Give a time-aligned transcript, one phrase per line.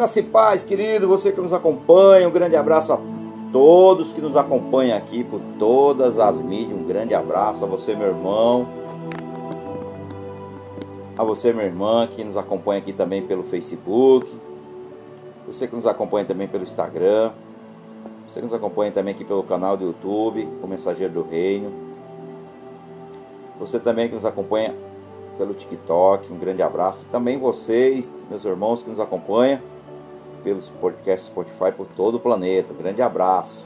[0.00, 2.98] Graça e paz, querido, você que nos acompanha, um grande abraço a
[3.52, 6.80] todos que nos acompanham aqui por todas as mídias.
[6.80, 8.66] Um grande abraço a você, meu irmão.
[11.18, 14.34] A você, minha irmã, que nos acompanha aqui também pelo Facebook.
[15.46, 17.32] Você que nos acompanha também pelo Instagram.
[18.26, 21.70] Você que nos acompanha também aqui pelo canal do YouTube, o Mensageiro do Reino.
[23.58, 24.74] Você também que nos acompanha
[25.36, 27.06] pelo TikTok, um grande abraço.
[27.12, 29.60] Também vocês, meus irmãos que nos acompanham
[30.42, 32.72] pelos podcasts Spotify por todo o planeta.
[32.72, 33.64] Um grande abraço.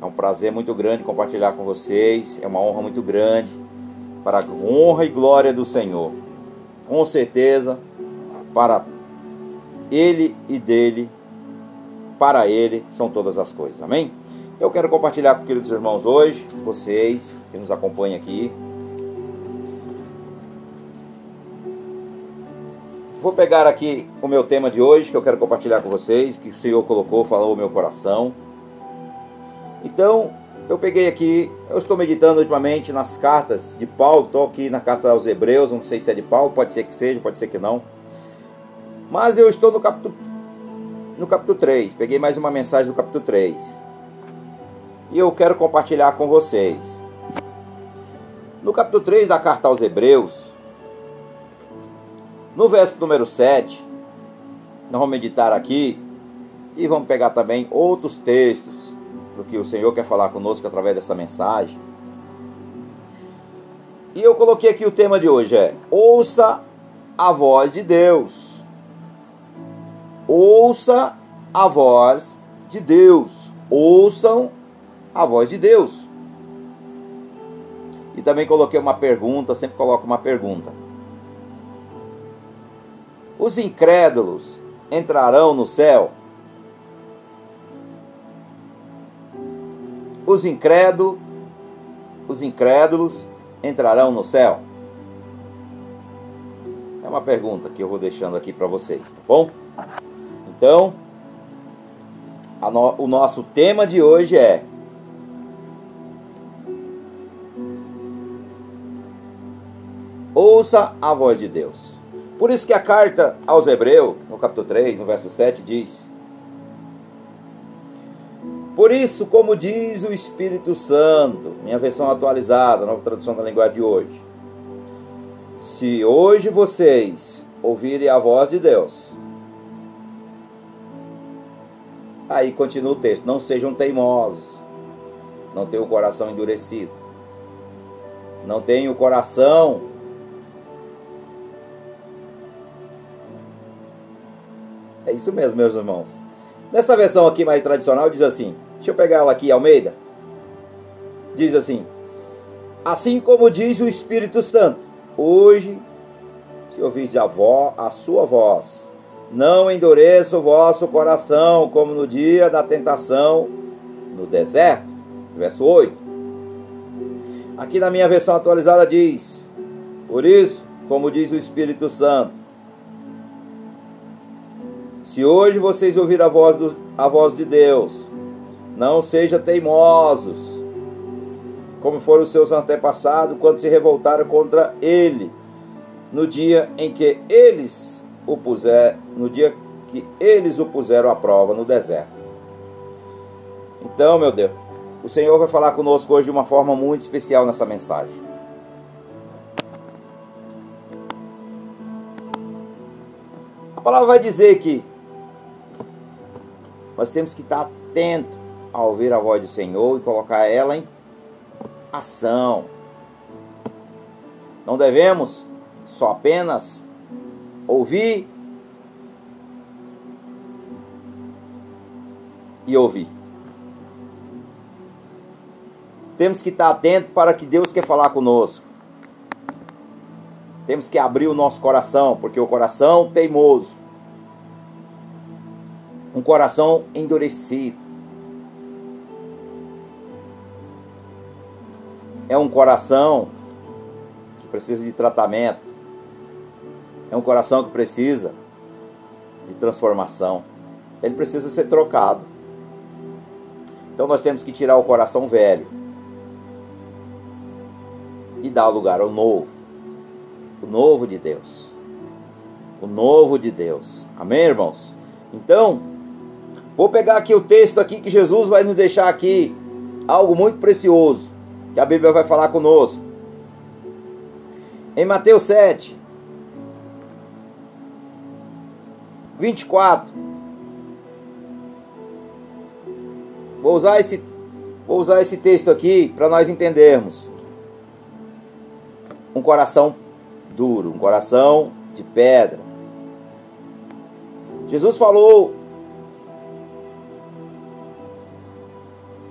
[0.00, 2.40] É um prazer muito grande compartilhar com vocês.
[2.42, 3.50] É uma honra muito grande
[4.22, 6.12] para a honra e glória do Senhor.
[6.88, 7.78] Com certeza,
[8.52, 8.84] para
[9.90, 11.08] Ele e dele,
[12.18, 13.82] para Ele são todas as coisas.
[13.82, 14.10] Amém?
[14.60, 18.52] Eu quero compartilhar com queridos irmãos hoje, vocês que nos acompanham aqui,
[23.24, 26.50] Vou pegar aqui o meu tema de hoje que eu quero compartilhar com vocês, que
[26.50, 28.34] o Senhor colocou, falou o meu coração.
[29.82, 30.30] Então,
[30.68, 35.10] eu peguei aqui, eu estou meditando ultimamente nas cartas de Paulo, estou aqui na carta
[35.10, 37.56] aos Hebreus, não sei se é de Paulo, pode ser que seja, pode ser que
[37.56, 37.80] não.
[39.10, 40.14] Mas eu estou no capítulo,
[41.16, 43.74] no capítulo 3, peguei mais uma mensagem do capítulo 3.
[45.12, 47.00] E eu quero compartilhar com vocês.
[48.62, 50.52] No capítulo 3 da carta aos Hebreus,
[52.56, 53.82] no verso número 7,
[54.90, 55.98] nós vamos meditar aqui
[56.76, 58.94] e vamos pegar também outros textos
[59.36, 61.78] do que o Senhor quer falar conosco através dessa mensagem.
[64.14, 66.62] E eu coloquei aqui o tema de hoje é: Ouça
[67.18, 68.62] a voz de Deus.
[70.28, 71.16] Ouça
[71.52, 72.38] a voz
[72.70, 73.50] de Deus.
[73.68, 74.50] Ouçam
[75.14, 76.08] a voz de Deus.
[78.16, 80.83] E também coloquei uma pergunta, sempre coloco uma pergunta.
[83.38, 84.58] Os incrédulos
[84.90, 86.12] entrarão no céu?
[90.26, 91.18] Os incrédulos,
[92.26, 93.26] os incrédulos
[93.62, 94.60] entrarão no céu?
[97.02, 99.50] É uma pergunta que eu vou deixando aqui para vocês, tá bom?
[100.48, 100.94] Então,
[102.62, 104.64] no, o nosso tema de hoje é
[110.34, 111.94] Ouça a voz de Deus.
[112.38, 116.08] Por isso que a carta aos Hebreus, no capítulo 3, no verso 7, diz:
[118.74, 123.82] Por isso, como diz o Espírito Santo, minha versão atualizada, nova tradução da linguagem de
[123.82, 124.20] hoje,
[125.58, 129.10] se hoje vocês ouvirem a voz de Deus,
[132.28, 134.58] aí continua o texto: não sejam teimosos,
[135.54, 136.90] não tenham o coração endurecido,
[138.44, 139.93] não tenham o coração
[145.06, 146.08] É isso mesmo, meus irmãos.
[146.72, 149.94] Nessa versão aqui mais tradicional diz assim: deixa eu pegar ela aqui, Almeida.
[151.34, 151.86] Diz assim:
[152.84, 154.80] Assim como diz o Espírito Santo,
[155.16, 155.78] hoje,
[156.74, 158.92] se ouvis a, voz, a sua voz,
[159.32, 163.48] não endureça o vosso coração, como no dia da tentação
[164.16, 164.92] no deserto.
[165.36, 165.92] Verso 8.
[167.56, 169.50] Aqui na minha versão atualizada diz:
[170.08, 172.43] Por isso, como diz o Espírito Santo,
[175.04, 178.08] se hoje vocês ouvirem a voz, do, a voz de Deus,
[178.74, 180.64] não sejam teimosos,
[181.82, 185.30] como foram os seus antepassados quando se revoltaram contra ele,
[186.10, 189.54] no dia em que eles o puser, no dia
[189.88, 192.08] que eles o puseram à prova no deserto.
[193.84, 194.52] Então, meu Deus,
[195.04, 198.24] o Senhor vai falar conosco hoje de uma forma muito especial nessa mensagem.
[203.76, 204.82] A palavra vai dizer que
[206.96, 208.38] nós temos que estar atento
[208.72, 210.86] a ouvir a voz do Senhor e colocar ela em
[211.92, 212.64] ação.
[214.66, 215.44] Não devemos
[215.84, 216.84] só apenas
[217.66, 218.28] ouvir
[222.66, 223.06] e ouvir.
[226.16, 228.64] Temos que estar atento para que Deus quer falar conosco.
[230.66, 233.83] Temos que abrir o nosso coração, porque o coração teimoso
[236.14, 237.76] um coração endurecido.
[242.28, 243.28] É um coração
[244.38, 245.60] que precisa de tratamento.
[247.10, 248.32] É um coração que precisa
[249.46, 250.44] de transformação.
[251.02, 252.24] Ele precisa ser trocado.
[253.92, 255.66] Então nós temos que tirar o coração velho
[258.42, 259.48] e dar lugar ao novo.
[260.62, 261.72] O novo de Deus.
[262.80, 264.06] O novo de Deus.
[264.16, 264.94] Amém, irmãos?
[265.32, 265.93] Então,
[266.76, 269.54] vou pegar aqui o texto aqui que Jesus vai nos deixar aqui
[270.06, 271.30] algo muito precioso,
[271.72, 273.02] que a Bíblia vai falar conosco.
[274.96, 275.96] Em Mateus 7,
[279.38, 280.12] 24.
[283.60, 284.22] Vou usar esse,
[284.86, 287.28] vou usar esse texto aqui para nós entendermos.
[289.34, 289.96] Um coração
[290.54, 292.60] duro, um coração de pedra.
[294.68, 295.54] Jesus falou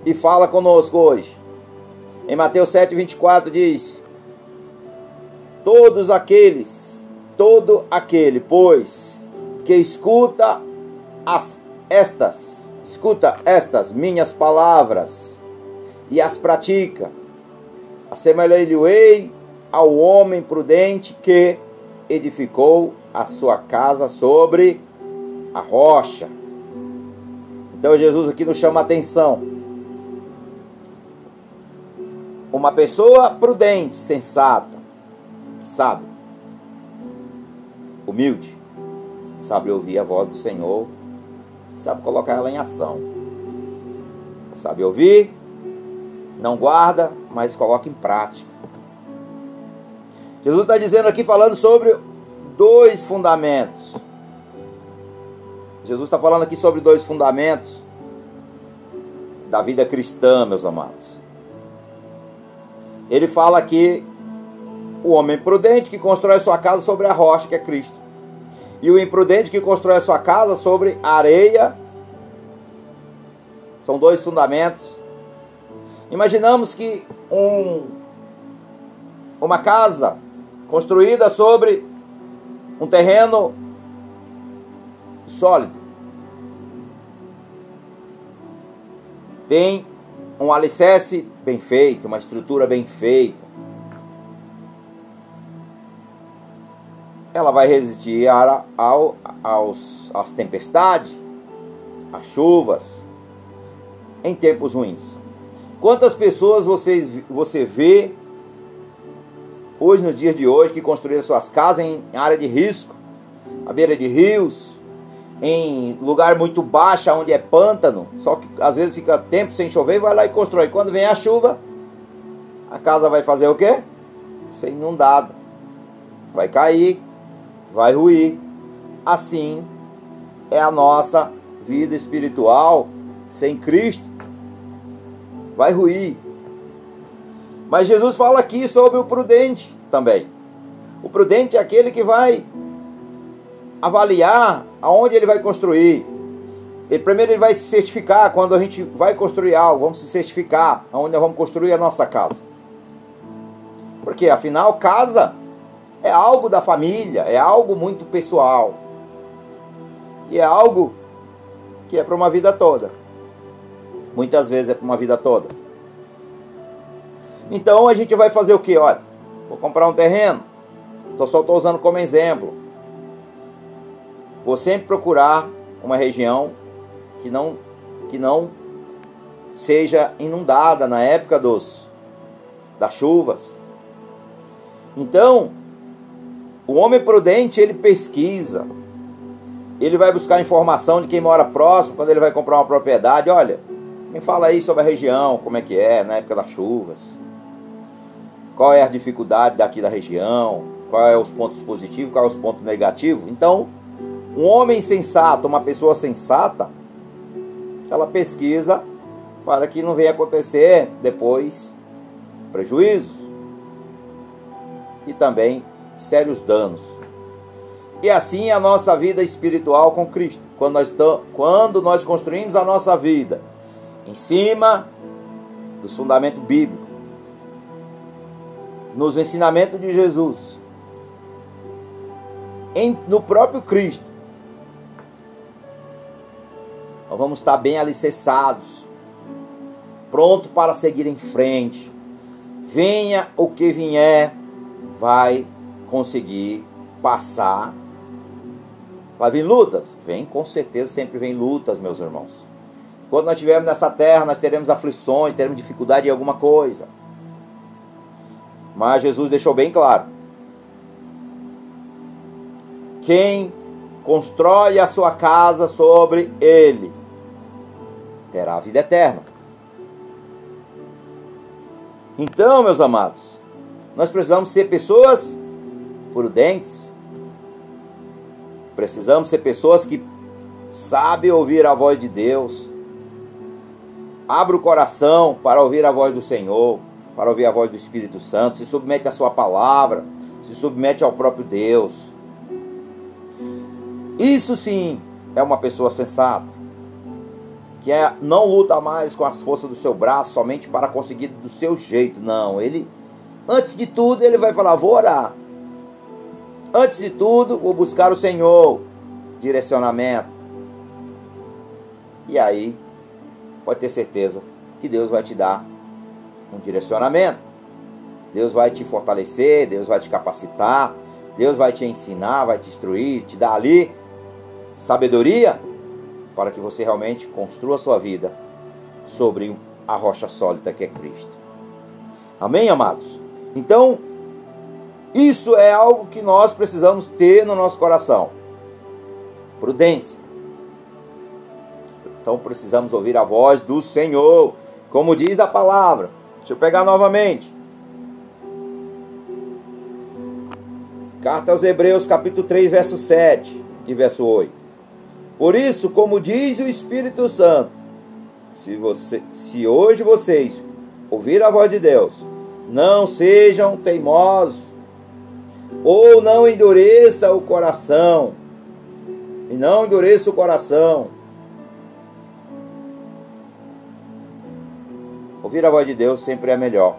[0.05, 1.35] e fala conosco hoje.
[2.27, 4.01] Em Mateus 7, 24 diz:
[5.63, 7.05] Todos aqueles,
[7.37, 9.23] todo aquele, pois,
[9.65, 10.61] que escuta
[11.25, 11.59] as,
[11.89, 15.39] estas, escuta estas minhas palavras
[16.11, 17.11] e as pratica,
[18.11, 19.31] assemelhei-lhe
[19.71, 21.57] ao homem prudente que
[22.09, 24.79] edificou a sua casa sobre
[25.53, 26.27] a rocha.
[27.73, 29.52] Então Jesus aqui nos chama a atenção.
[32.53, 34.77] Uma pessoa prudente, sensata,
[35.59, 36.07] sábio,
[38.05, 38.55] humilde,
[39.39, 40.87] sabe ouvir a voz do Senhor,
[41.75, 42.99] sabe colocar ela em ação.
[44.53, 45.33] Sabe ouvir,
[46.39, 48.47] não guarda, mas coloca em prática.
[50.43, 51.97] Jesus está dizendo aqui, falando sobre
[52.55, 53.95] dois fundamentos.
[55.85, 57.81] Jesus está falando aqui sobre dois fundamentos
[59.49, 61.12] da vida cristã, meus amados.
[63.13, 64.03] Ele fala aqui
[65.03, 68.01] o homem prudente que constrói sua casa sobre a rocha, que é Cristo
[68.81, 71.73] e o imprudente que constrói a sua casa sobre areia.
[73.79, 74.97] São dois fundamentos.
[76.09, 77.85] Imaginamos que um,
[79.39, 80.17] uma casa
[80.69, 81.85] construída sobre
[82.81, 83.53] um terreno
[85.27, 85.79] sólido
[89.47, 89.85] tem
[90.39, 93.43] um alicerce bem feito, uma estrutura bem feita.
[97.33, 101.17] ela vai resistir ao, ao, aos, às tempestades,
[102.11, 103.05] às chuvas,
[104.23, 105.17] em tempos ruins.
[105.81, 108.11] Quantas pessoas você, você vê
[109.79, 112.95] hoje, nos dias de hoje, que construíram suas casas em área de risco,
[113.65, 114.77] à beira de rios,
[115.41, 119.99] em lugar muito baixo, onde é pântano, só que às vezes fica tempo sem chover,
[119.99, 120.67] vai lá e constrói.
[120.69, 121.57] Quando vem a chuva,
[122.71, 123.81] a casa vai fazer o quê?
[124.51, 125.35] Ser inundada.
[126.33, 127.01] Vai cair,
[127.73, 128.37] vai ruir.
[129.05, 129.63] Assim
[130.49, 131.31] é a nossa
[131.67, 132.87] vida espiritual
[133.27, 134.05] sem Cristo.
[135.55, 136.17] Vai ruir.
[137.69, 140.27] Mas Jesus fala aqui sobre o prudente também.
[141.03, 142.43] O prudente é aquele que vai
[143.81, 146.05] avaliar aonde ele vai construir.
[146.91, 150.85] Ele, primeiro ele vai se certificar quando a gente vai construir algo, vamos se certificar
[150.91, 152.43] aonde nós vamos construir a nossa casa.
[154.03, 155.33] Porque afinal, casa
[156.03, 158.73] é algo da família, é algo muito pessoal.
[160.29, 160.93] E é algo
[161.87, 162.91] que é para uma vida toda.
[164.13, 165.47] Muitas vezes é para uma vida toda.
[167.49, 168.77] Então a gente vai fazer o que?
[168.77, 168.99] Olha,
[169.47, 170.41] vou comprar um terreno.
[171.15, 172.62] Só estou usando como exemplo.
[174.45, 175.47] Vou sempre procurar
[175.83, 176.51] uma região
[177.21, 177.57] que não
[178.09, 178.49] que não
[179.53, 181.87] seja inundada na época dos
[182.79, 183.59] das chuvas.
[184.95, 185.51] Então,
[186.67, 188.65] o homem prudente, ele pesquisa.
[189.79, 193.29] Ele vai buscar informação de quem mora próximo, quando ele vai comprar uma propriedade.
[193.29, 193.59] Olha,
[194.11, 197.17] me fala aí sobre a região, como é que é, na época das chuvas.
[198.55, 200.63] Qual é a dificuldade daqui da região?
[200.89, 203.29] Qual é os pontos positivos, qual é os pontos negativos?
[203.29, 203.67] Então,
[204.35, 206.69] um homem sensato, uma pessoa sensata,
[207.89, 208.83] ela pesquisa
[209.45, 211.73] para que não venha acontecer depois
[212.51, 213.17] prejuízos
[215.05, 215.63] e também
[215.97, 216.81] sérios danos.
[218.01, 220.41] E assim a nossa vida espiritual com Cristo.
[220.57, 220.95] Quando nós,
[221.33, 223.41] quando nós construímos a nossa vida
[224.07, 224.87] em cima
[225.81, 226.87] dos fundamentos bíblicos,
[228.95, 230.59] nos ensinamentos de Jesus,
[232.75, 234.12] em, no próprio Cristo,
[237.13, 238.83] nós vamos estar bem alicerçados,
[240.09, 241.91] pronto para seguir em frente.
[242.65, 244.33] Venha o que vier,
[244.99, 245.45] vai
[245.91, 246.65] conseguir
[247.03, 247.71] passar.
[249.19, 249.83] Vai vir lutas?
[250.07, 252.47] Vem, com certeza sempre vem lutas, meus irmãos.
[253.11, 256.87] Quando nós estivermos nessa terra, nós teremos aflições, teremos dificuldade em alguma coisa.
[258.75, 260.05] Mas Jesus deixou bem claro
[263.03, 263.53] quem
[264.03, 267.02] constrói a sua casa sobre ele
[268.33, 269.21] terá a vida eterna.
[272.17, 273.37] Então, meus amados,
[273.95, 275.39] nós precisamos ser pessoas
[276.11, 276.91] prudentes.
[278.75, 280.03] Precisamos ser pessoas que
[280.71, 282.67] sabem ouvir a voz de Deus.
[284.27, 286.79] Abra o coração para ouvir a voz do Senhor,
[287.15, 290.03] para ouvir a voz do Espírito Santo, se submete à sua palavra,
[290.41, 292.11] se submete ao próprio Deus.
[294.17, 294.99] Isso sim
[295.35, 296.47] é uma pessoa sensata,
[297.83, 301.49] que é, não luta mais com as forças do seu braço somente para conseguir do
[301.49, 302.21] seu jeito.
[302.21, 302.87] Não, ele,
[303.47, 305.33] antes de tudo, ele vai falar: vou orar.
[306.73, 308.79] Antes de tudo, vou buscar o Senhor,
[309.41, 310.29] direcionamento.
[312.27, 312.75] E aí,
[313.65, 314.41] pode ter certeza
[314.79, 315.63] que Deus vai te dar
[316.53, 317.37] um direcionamento.
[318.33, 320.95] Deus vai te fortalecer, Deus vai te capacitar,
[321.37, 323.91] Deus vai te ensinar, vai te instruir, te dar ali
[324.75, 325.59] sabedoria
[326.35, 328.33] para que você realmente construa sua vida
[329.05, 329.55] sobre
[329.87, 331.31] a rocha sólida que é Cristo.
[332.39, 333.19] Amém, amados?
[333.55, 333.99] Então,
[335.13, 338.29] isso é algo que nós precisamos ter no nosso coração.
[339.59, 340.19] Prudência.
[342.21, 344.53] Então precisamos ouvir a voz do Senhor,
[344.89, 346.09] como diz a palavra.
[346.37, 347.53] Deixa eu pegar novamente.
[351.21, 354.62] Carta aos Hebreus, capítulo 3, verso 7 e verso 8.
[355.37, 357.71] Por isso, como diz o Espírito Santo,
[358.53, 360.61] se, você, se hoje vocês
[361.09, 362.13] ouvirem a voz de Deus,
[362.69, 364.63] não sejam teimosos,
[365.83, 368.33] ou não endureça o coração,
[369.49, 371.07] e não endureça o coração.
[375.43, 376.95] Ouvir a voz de Deus sempre é melhor.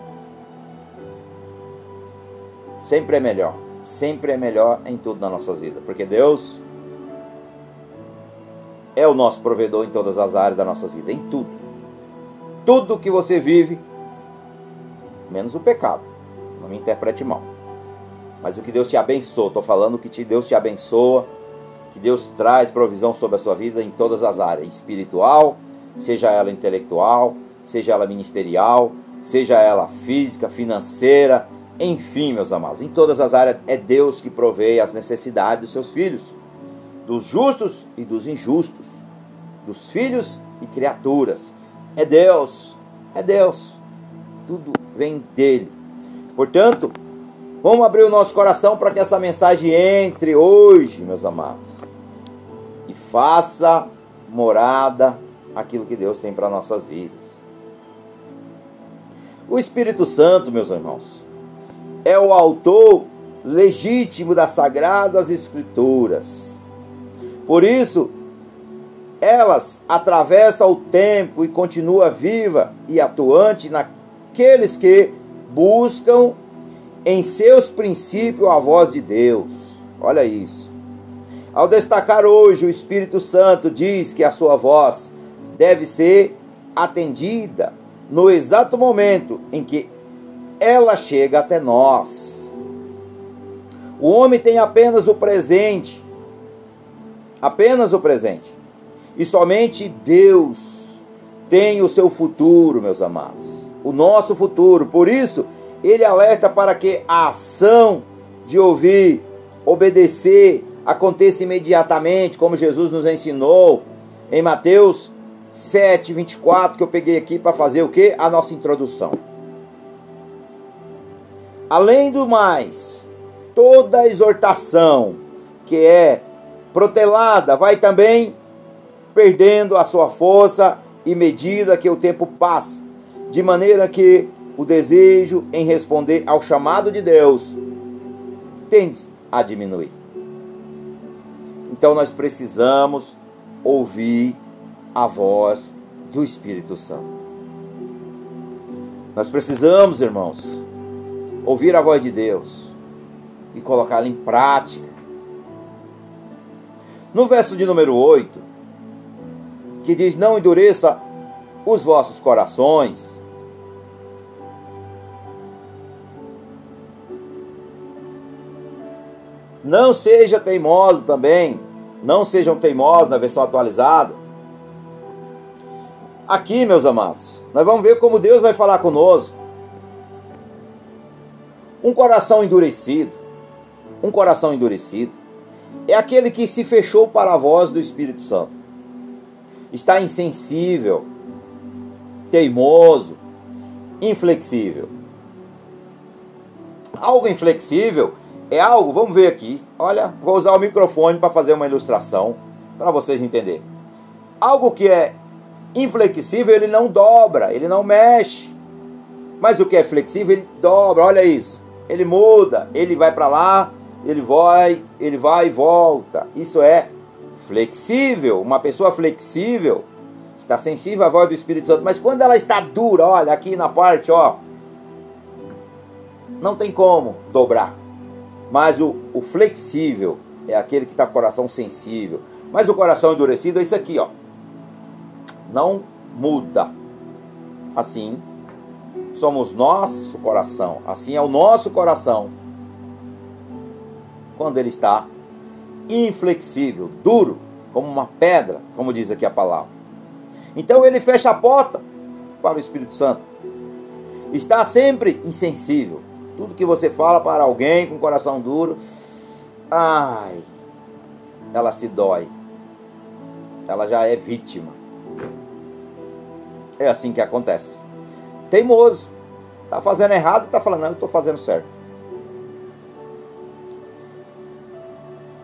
[2.80, 3.54] Sempre é melhor.
[3.82, 5.82] Sempre é melhor em tudo na nossas vidas.
[5.84, 6.60] Porque Deus
[8.96, 11.48] é o nosso provedor em todas as áreas da nossa vida, em tudo.
[12.64, 13.78] Tudo que você vive,
[15.30, 16.02] menos o pecado.
[16.60, 17.42] Não me interprete mal.
[18.42, 21.26] Mas o que Deus te abençoa, estou falando que Deus te abençoa,
[21.92, 25.56] que Deus traz provisão sobre a sua vida em todas as áreas, espiritual,
[25.96, 31.48] seja ela intelectual, seja ela ministerial, seja ela física, financeira,
[31.78, 35.90] enfim, meus amados, em todas as áreas é Deus que provê as necessidades dos seus
[35.90, 36.34] filhos
[37.06, 38.86] dos justos e dos injustos,
[39.66, 41.52] dos filhos e criaturas.
[41.96, 42.76] É Deus,
[43.14, 43.76] é Deus.
[44.46, 45.70] Tudo vem dele.
[46.34, 46.90] Portanto,
[47.62, 51.76] vamos abrir o nosso coração para que essa mensagem entre hoje, meus amados,
[52.88, 53.86] e faça
[54.28, 55.18] morada
[55.54, 57.38] aquilo que Deus tem para nossas vidas.
[59.48, 61.24] O Espírito Santo, meus irmãos,
[62.04, 63.04] é o autor
[63.44, 66.53] legítimo das sagradas escrituras
[67.46, 68.10] por isso,
[69.20, 75.12] elas atravessam o tempo e continua viva e atuante naqueles que
[75.50, 76.32] buscam
[77.04, 79.78] em seus princípios a voz de Deus.
[80.00, 80.70] Olha isso.
[81.54, 85.12] Ao destacar hoje, o Espírito Santo diz que a sua voz
[85.56, 86.36] deve ser
[86.74, 87.72] atendida
[88.10, 89.88] no exato momento em que
[90.58, 92.52] ela chega até nós.
[94.00, 96.03] O homem tem apenas o presente
[97.44, 98.54] apenas o presente.
[99.18, 100.98] E somente Deus
[101.46, 103.58] tem o seu futuro, meus amados.
[103.84, 104.86] O nosso futuro.
[104.86, 105.44] Por isso,
[105.82, 108.02] ele alerta para que a ação
[108.46, 109.22] de ouvir,
[109.66, 113.82] obedecer, aconteça imediatamente, como Jesus nos ensinou
[114.32, 115.12] em Mateus
[115.52, 118.14] 7, 24, que eu peguei aqui para fazer o que?
[118.16, 119.10] A nossa introdução.
[121.68, 123.06] Além do mais,
[123.54, 125.16] toda exortação
[125.66, 126.22] que é
[126.74, 128.34] protelada vai também
[129.14, 132.82] perdendo a sua força e medida que o tempo passa,
[133.30, 137.54] de maneira que o desejo em responder ao chamado de Deus
[138.68, 139.90] tende a diminuir.
[141.72, 143.16] Então nós precisamos
[143.62, 144.36] ouvir
[144.92, 145.72] a voz
[146.12, 147.22] do Espírito Santo.
[149.14, 150.44] Nós precisamos, irmãos,
[151.46, 152.72] ouvir a voz de Deus
[153.54, 154.93] e colocá-la em prática.
[157.14, 158.40] No verso de número 8,
[159.84, 161.00] que diz: Não endureça
[161.64, 163.24] os vossos corações.
[169.62, 171.60] Não seja teimoso também.
[172.02, 174.14] Não sejam teimosos na versão atualizada.
[176.26, 179.36] Aqui, meus amados, nós vamos ver como Deus vai falar conosco.
[181.82, 183.12] Um coração endurecido,
[184.02, 185.12] um coração endurecido,
[185.86, 188.50] é aquele que se fechou para a voz do Espírito Santo.
[189.72, 191.04] Está insensível,
[192.30, 193.16] teimoso,
[194.00, 194.88] inflexível.
[196.96, 198.14] Algo inflexível
[198.50, 199.60] é algo, vamos ver aqui.
[199.78, 202.36] Olha, vou usar o microfone para fazer uma ilustração
[202.78, 203.62] para vocês entenderem.
[204.40, 205.14] Algo que é
[205.74, 208.52] inflexível, ele não dobra, ele não mexe.
[209.40, 211.62] Mas o que é flexível, ele dobra, olha isso.
[211.88, 213.72] Ele muda, ele vai para lá,
[214.04, 216.26] ele vai, ele vai e volta.
[216.34, 216.88] Isso é
[217.46, 218.40] flexível.
[218.40, 219.84] Uma pessoa flexível
[220.36, 223.68] está sensível à voz do Espírito Santo, mas quando ela está dura, olha aqui na
[223.68, 224.36] parte, ó,
[226.40, 227.74] não tem como dobrar.
[228.50, 232.20] Mas o, o flexível é aquele que está com o coração sensível.
[232.52, 234.08] Mas o coração endurecido é isso aqui, ó.
[235.52, 235.82] Não
[236.14, 236.70] muda.
[237.74, 238.20] Assim
[239.14, 240.78] somos nosso coração.
[240.86, 242.30] Assim é o nosso coração.
[244.36, 245.06] Quando ele está
[245.88, 247.38] inflexível, duro,
[247.72, 249.68] como uma pedra, como diz aqui a palavra.
[250.56, 251.80] Então ele fecha a porta
[252.40, 253.20] para o Espírito Santo.
[254.32, 256.00] Está sempre insensível.
[256.36, 258.76] Tudo que você fala para alguém com coração duro,
[259.70, 260.42] ai,
[261.52, 262.28] ela se dói.
[263.66, 264.72] Ela já é vítima.
[266.78, 267.78] É assim que acontece.
[268.50, 269.10] Teimoso.
[269.64, 271.66] Está fazendo errado e está falando, não, eu estou fazendo certo.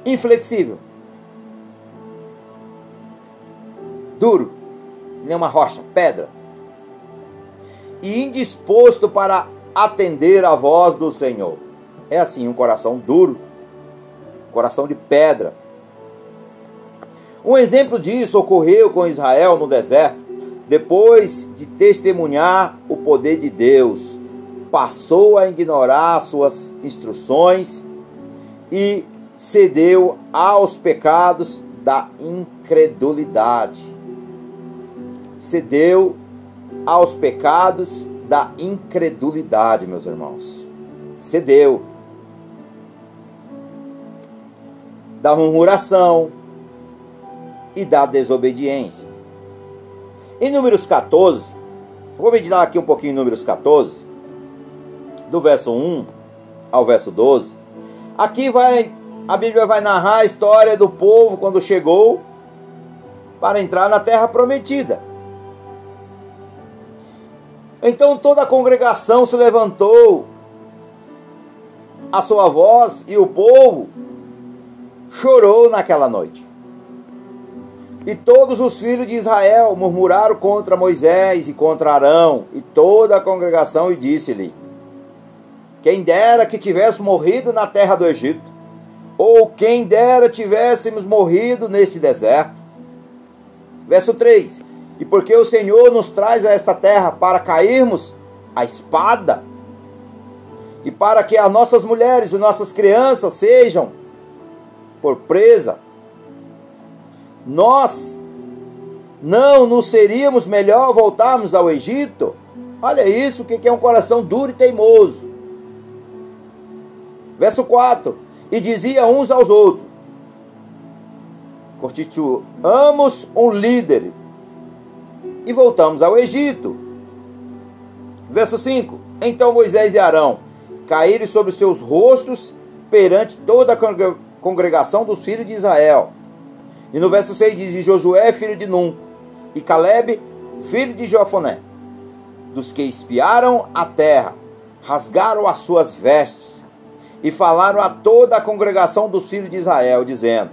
[0.04, 0.78] Inflexível.
[4.18, 4.52] Duro.
[5.24, 6.28] Nem uma rocha, pedra.
[8.02, 11.58] E indisposto para atender a voz do Senhor.
[12.08, 13.38] É assim, um coração duro,
[14.52, 15.54] coração de pedra.
[17.44, 20.18] Um exemplo disso ocorreu com Israel no deserto,
[20.68, 24.18] depois de testemunhar o poder de Deus,
[24.70, 27.84] passou a ignorar suas instruções
[28.70, 29.04] e
[29.40, 33.82] cedeu aos pecados da incredulidade.
[35.38, 36.14] Cedeu
[36.84, 40.62] aos pecados da incredulidade, meus irmãos.
[41.16, 41.80] Cedeu.
[45.22, 46.30] Da murmuração
[47.74, 49.08] e da desobediência.
[50.38, 51.50] Em Números 14,
[52.18, 54.04] vou meditar aqui um pouquinho em Números 14,
[55.30, 56.04] do verso 1
[56.70, 57.56] ao verso 12.
[58.18, 58.99] Aqui vai
[59.30, 62.20] a Bíblia vai narrar a história do povo quando chegou
[63.40, 65.00] para entrar na terra prometida.
[67.80, 70.26] Então toda a congregação se levantou
[72.10, 73.88] a sua voz e o povo
[75.12, 76.44] chorou naquela noite.
[78.04, 83.20] E todos os filhos de Israel murmuraram contra Moisés e contra Arão e toda a
[83.20, 84.52] congregação e disse-lhe:
[85.82, 88.49] Quem dera que tivesse morrido na terra do Egito,
[89.22, 92.58] ou quem dera tivéssemos morrido neste deserto.
[93.86, 94.62] Verso 3:
[94.98, 98.14] e porque o Senhor nos traz a esta terra para cairmos
[98.56, 99.42] a espada,
[100.86, 103.90] e para que as nossas mulheres e nossas crianças sejam
[105.02, 105.78] por presa,
[107.46, 108.18] nós
[109.22, 112.34] não nos seríamos melhor voltarmos ao Egito?
[112.80, 115.28] Olha isso, o que é um coração duro e teimoso.
[117.38, 119.86] Verso 4: E dizia uns aos outros:
[121.80, 124.10] Constituamos um líder
[125.46, 126.76] e voltamos ao Egito.
[128.28, 130.40] Verso 5: Então Moisés e Arão
[130.86, 132.52] caíram sobre seus rostos
[132.90, 136.12] perante toda a congregação dos filhos de Israel.
[136.92, 138.94] E no verso 6 diz: E Josué, filho de Num,
[139.54, 140.20] e Caleb,
[140.64, 141.60] filho de Jofoné,
[142.54, 144.34] dos que espiaram a terra,
[144.82, 146.59] rasgaram as suas vestes
[147.22, 150.50] e falaram a toda a congregação dos filhos de Israel, dizendo: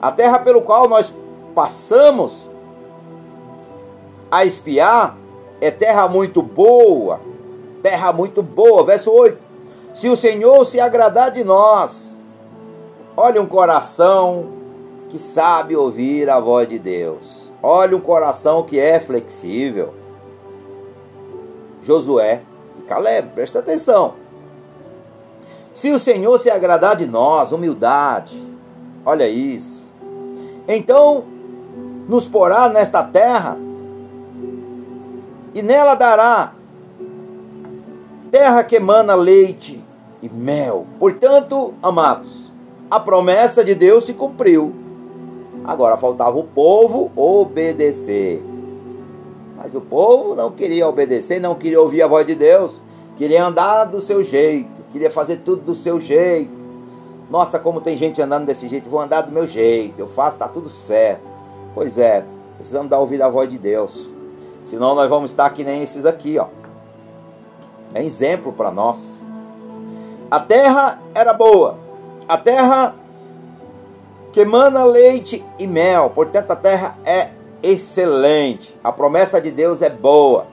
[0.00, 1.12] A terra pelo qual nós
[1.54, 2.48] passamos
[4.30, 5.16] a espiar
[5.60, 7.20] é terra muito boa,
[7.82, 8.84] terra muito boa.
[8.84, 9.38] Verso 8:
[9.94, 12.18] Se o Senhor se agradar de nós,
[13.16, 14.46] olha um coração
[15.08, 19.94] que sabe ouvir a voz de Deus, olha um coração que é flexível.
[21.82, 22.42] Josué
[22.78, 24.25] e Caleb, presta atenção.
[25.76, 28.34] Se o Senhor se agradar de nós, humildade,
[29.04, 29.84] olha isso.
[30.66, 31.24] Então
[32.08, 33.58] nos porá nesta terra
[35.54, 36.54] e nela dará
[38.30, 39.84] terra que emana leite
[40.22, 40.86] e mel.
[40.98, 42.50] Portanto, amados,
[42.90, 44.74] a promessa de Deus se cumpriu.
[45.62, 48.42] Agora faltava o povo obedecer.
[49.58, 52.80] Mas o povo não queria obedecer, não queria ouvir a voz de Deus,
[53.18, 56.64] queria andar do seu jeito, queria fazer tudo do seu jeito.
[57.30, 60.48] Nossa, como tem gente andando desse jeito, vou andar do meu jeito, eu faço, tá
[60.48, 61.22] tudo certo.
[61.74, 62.24] Pois é,
[62.56, 64.08] precisamos dar ouvir a voz de Deus.
[64.64, 66.46] Senão nós vamos estar que nem esses aqui, ó.
[67.94, 69.22] É exemplo para nós.
[70.30, 71.78] A terra era boa.
[72.28, 72.94] A terra
[74.32, 76.10] que mana leite e mel.
[76.10, 77.30] Portanto, a terra é
[77.62, 78.76] excelente.
[78.82, 80.46] A promessa de Deus é boa.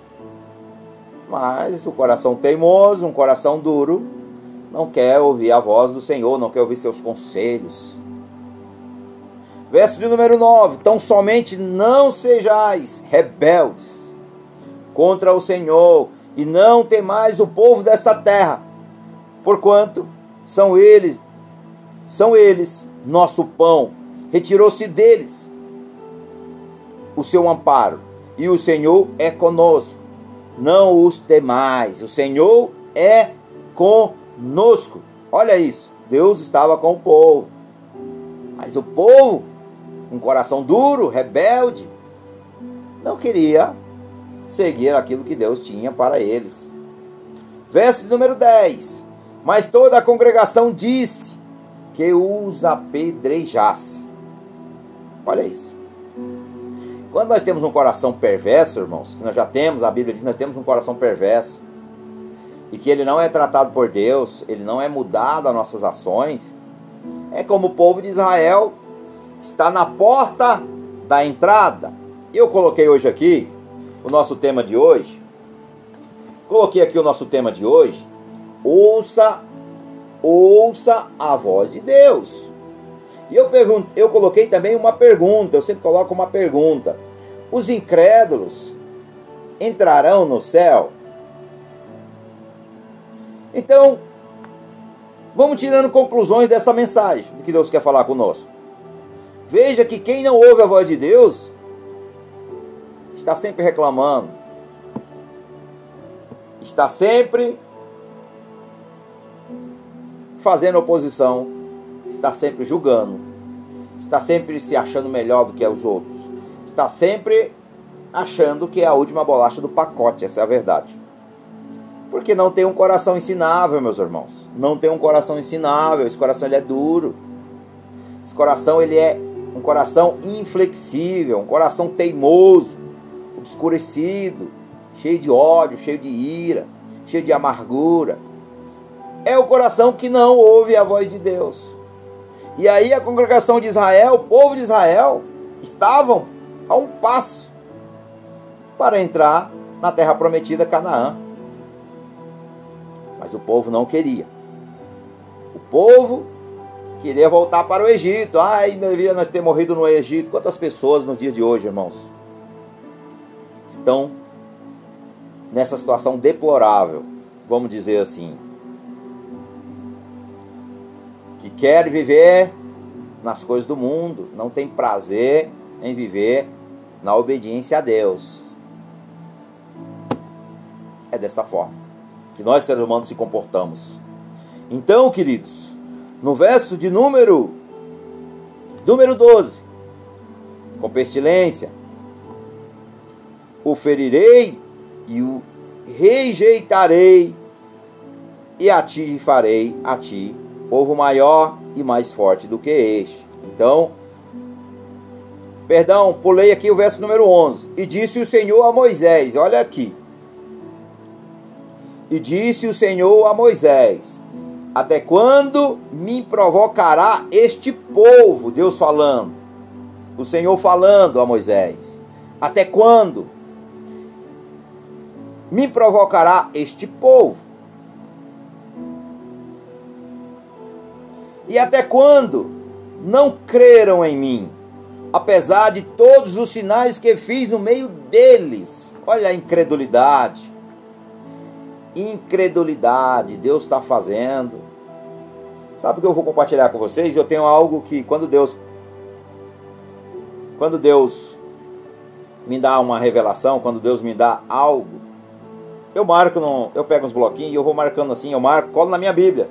[1.27, 4.05] Mas o coração teimoso, um coração duro,
[4.73, 7.95] não quer ouvir a voz do Senhor, não quer ouvir seus conselhos.
[9.71, 14.11] Verso de número 9: Tão somente não sejais rebeldes
[14.91, 18.63] contra o Senhor, e não temais o povo desta terra,
[19.43, 20.07] porquanto
[20.43, 21.21] são eles,
[22.07, 23.91] são eles nosso pão.
[24.31, 25.51] Retirou-se deles
[27.15, 27.99] o seu amparo,
[28.39, 29.99] e o Senhor é conosco.
[30.57, 33.29] Não os temais, o Senhor é
[33.75, 34.22] conosco.
[35.31, 37.47] Olha isso, Deus estava com o povo.
[38.55, 39.43] Mas o povo,
[40.11, 41.89] um coração duro, rebelde,
[43.03, 43.75] não queria
[44.47, 46.71] seguir aquilo que Deus tinha para eles.
[47.71, 49.03] Verso número 10.
[49.43, 51.35] Mas toda a congregação disse
[51.93, 54.05] que os apedrejasse.
[55.25, 55.75] Olha isso.
[57.11, 60.35] Quando nós temos um coração perverso, irmãos, que nós já temos, a Bíblia diz nós
[60.35, 61.61] temos um coração perverso,
[62.73, 66.55] e que ele não é tratado por Deus, ele não é mudado as nossas ações,
[67.31, 68.73] é como o povo de Israel
[69.39, 70.59] está na porta
[71.07, 71.93] da entrada.
[72.33, 73.47] Eu coloquei hoje aqui
[74.03, 75.21] o nosso tema de hoje.
[76.49, 78.07] Coloquei aqui o nosso tema de hoje.
[78.63, 79.43] Ouça,
[80.23, 82.49] ouça a voz de Deus.
[83.29, 86.97] E eu, pergunto, eu coloquei também uma pergunta, eu sempre coloco uma pergunta.
[87.51, 88.73] Os incrédulos
[89.59, 90.89] entrarão no céu?
[93.53, 93.99] Então,
[95.35, 98.49] vamos tirando conclusões dessa mensagem que Deus quer falar conosco.
[99.47, 101.51] Veja que quem não ouve a voz de Deus
[103.15, 104.29] está sempre reclamando,
[106.61, 107.59] está sempre
[110.39, 111.63] fazendo oposição
[112.15, 113.19] está sempre julgando,
[113.99, 116.15] está sempre se achando melhor do que os outros,
[116.65, 117.51] está sempre
[118.11, 121.02] achando que é a última bolacha do pacote, essa é a verdade.
[122.13, 124.47] Porque não tem um coração ensinável, meus irmãos.
[124.55, 127.15] Não tem um coração ensinável, esse coração ele é duro.
[128.23, 129.19] Esse coração ele é
[129.55, 132.77] um coração inflexível, um coração teimoso,
[133.35, 134.51] obscurecido,
[134.97, 136.67] cheio de ódio, cheio de ira,
[137.07, 138.19] cheio de amargura.
[139.25, 141.75] É o coração que não ouve a voz de Deus.
[142.59, 145.23] E aí a congregação de Israel, o povo de Israel,
[145.63, 146.25] estavam
[146.69, 147.51] a um passo
[148.77, 151.22] para entrar na terra prometida Canaã.
[153.23, 154.27] Mas o povo não queria.
[155.55, 156.27] O povo
[157.01, 158.37] queria voltar para o Egito.
[158.37, 160.29] Ai, deveria nós ter morrido no Egito.
[160.29, 161.93] Quantas pessoas nos dias de hoje, irmãos,
[163.69, 164.11] estão
[165.53, 167.05] nessa situação deplorável,
[167.47, 168.35] vamos dizer assim,
[171.39, 172.51] que quer viver
[173.23, 175.49] nas coisas do mundo, não tem prazer
[175.81, 176.45] em viver
[177.01, 178.41] na obediência a Deus.
[181.09, 181.82] É dessa forma
[182.35, 183.99] que nós seres humanos se comportamos.
[184.69, 185.71] Então, queridos,
[186.21, 187.49] no verso de número
[188.85, 189.61] número 12,
[190.79, 191.69] com pestilência,
[193.63, 194.59] o ferirei
[195.07, 195.41] e o
[195.97, 197.35] rejeitarei,
[198.59, 200.35] e a ti farei a ti
[200.69, 203.23] povo maior e mais forte do que este.
[203.43, 203.91] Então,
[205.67, 207.69] perdão, pulei aqui o verso número 11.
[207.77, 209.93] E disse o Senhor a Moisés, olha aqui.
[212.13, 214.21] E disse o Senhor a Moisés:
[214.75, 218.51] Até quando me provocará este povo?
[218.51, 219.33] Deus falando.
[220.15, 221.99] O Senhor falando a Moisés:
[222.39, 223.25] Até quando
[225.49, 227.37] me provocará este povo?
[231.49, 232.45] E até quando
[233.03, 234.49] não creram em mim,
[235.11, 238.93] apesar de todos os sinais que fiz no meio deles?
[239.07, 240.52] Olha a incredulidade.
[241.95, 244.59] Incredulidade, Deus está fazendo.
[245.75, 247.15] Sabe o que eu vou compartilhar com vocês?
[247.15, 248.57] Eu tenho algo que quando Deus
[250.57, 251.37] quando Deus
[252.47, 255.01] me dá uma revelação, quando Deus me dá algo,
[255.95, 258.89] eu marco, no, eu pego uns bloquinhos e eu vou marcando assim, eu marco, colo
[258.89, 259.49] na minha Bíblia.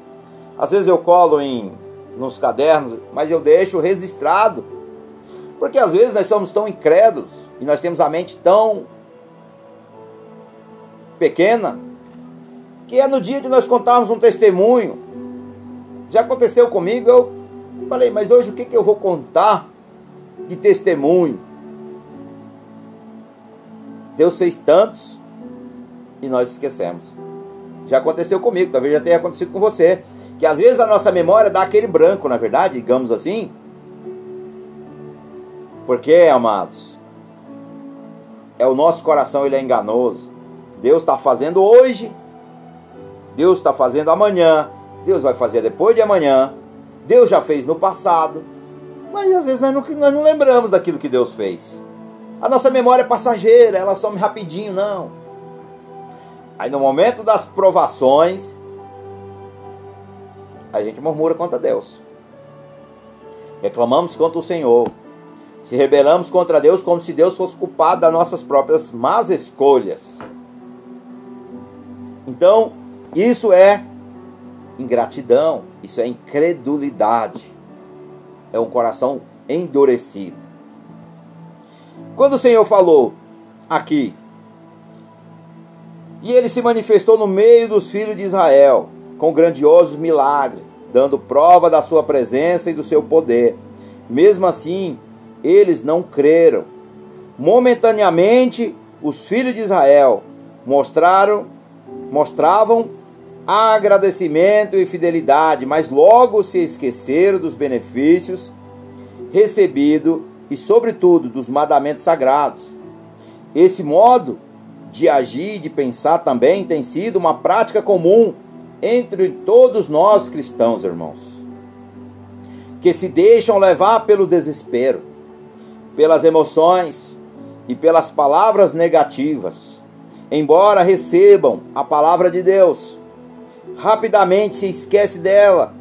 [0.59, 1.73] Às vezes eu colo em
[2.17, 4.65] nos cadernos, mas eu deixo registrado.
[5.59, 8.85] Porque às vezes nós somos tão incrédulos e nós temos a mente tão
[11.19, 11.79] pequena
[12.93, 14.99] que é no dia de nós contarmos um testemunho
[16.11, 17.33] Já aconteceu comigo, eu
[17.89, 19.67] falei, mas hoje o que, que eu vou contar
[20.47, 21.41] de testemunho?
[24.15, 25.19] Deus fez tantos
[26.21, 27.15] e nós esquecemos.
[27.87, 30.05] Já aconteceu comigo, talvez já tenha acontecido com você.
[30.39, 33.51] Que às vezes a nossa memória dá aquele branco, na verdade, digamos assim.
[35.87, 36.99] Porque, amados,
[38.59, 40.31] é o nosso coração, ele é enganoso.
[40.83, 42.13] Deus está fazendo hoje,
[43.37, 44.71] Deus está fazendo amanhã,
[45.05, 46.55] Deus vai fazer depois de amanhã,
[47.07, 48.45] Deus já fez no passado,
[49.13, 51.81] mas às vezes nós não, nós não lembramos daquilo que Deus fez.
[52.41, 55.11] A nossa memória é passageira, ela some rapidinho, não.
[56.59, 58.59] Aí no momento das provações,
[60.73, 62.01] a gente murmura contra Deus.
[63.61, 64.89] Reclamamos contra o Senhor.
[65.63, 70.19] Se rebelamos contra Deus como se Deus fosse culpado das nossas próprias más escolhas.
[72.27, 72.73] Então,
[73.15, 73.85] isso é
[74.79, 77.43] ingratidão, isso é incredulidade.
[78.53, 80.37] É um coração endurecido.
[82.17, 83.15] Quando o Senhor falou
[83.69, 84.15] aqui,
[86.23, 91.69] e ele se manifestou no meio dos filhos de Israel, com grandiosos milagres, dando prova
[91.69, 93.57] da sua presença e do seu poder.
[94.09, 94.99] Mesmo assim,
[95.43, 96.65] eles não creram.
[97.39, 100.23] Momentaneamente, os filhos de Israel
[100.67, 101.47] mostraram,
[102.11, 102.89] mostravam
[103.47, 108.53] agradecimento e fidelidade, mas logo se esqueceram dos benefícios
[109.33, 112.73] recebidos e, sobretudo, dos mandamentos sagrados.
[113.55, 114.39] Esse modo
[114.91, 118.35] de agir, de pensar também tem sido uma prática comum
[118.81, 121.43] entre todos nós cristãos, irmãos,
[122.81, 125.01] que se deixam levar pelo desespero,
[125.97, 127.19] pelas emoções
[127.69, 129.81] e pelas palavras negativas,
[130.31, 132.99] embora recebam a palavra de Deus
[133.77, 135.75] rapidamente se esquece dela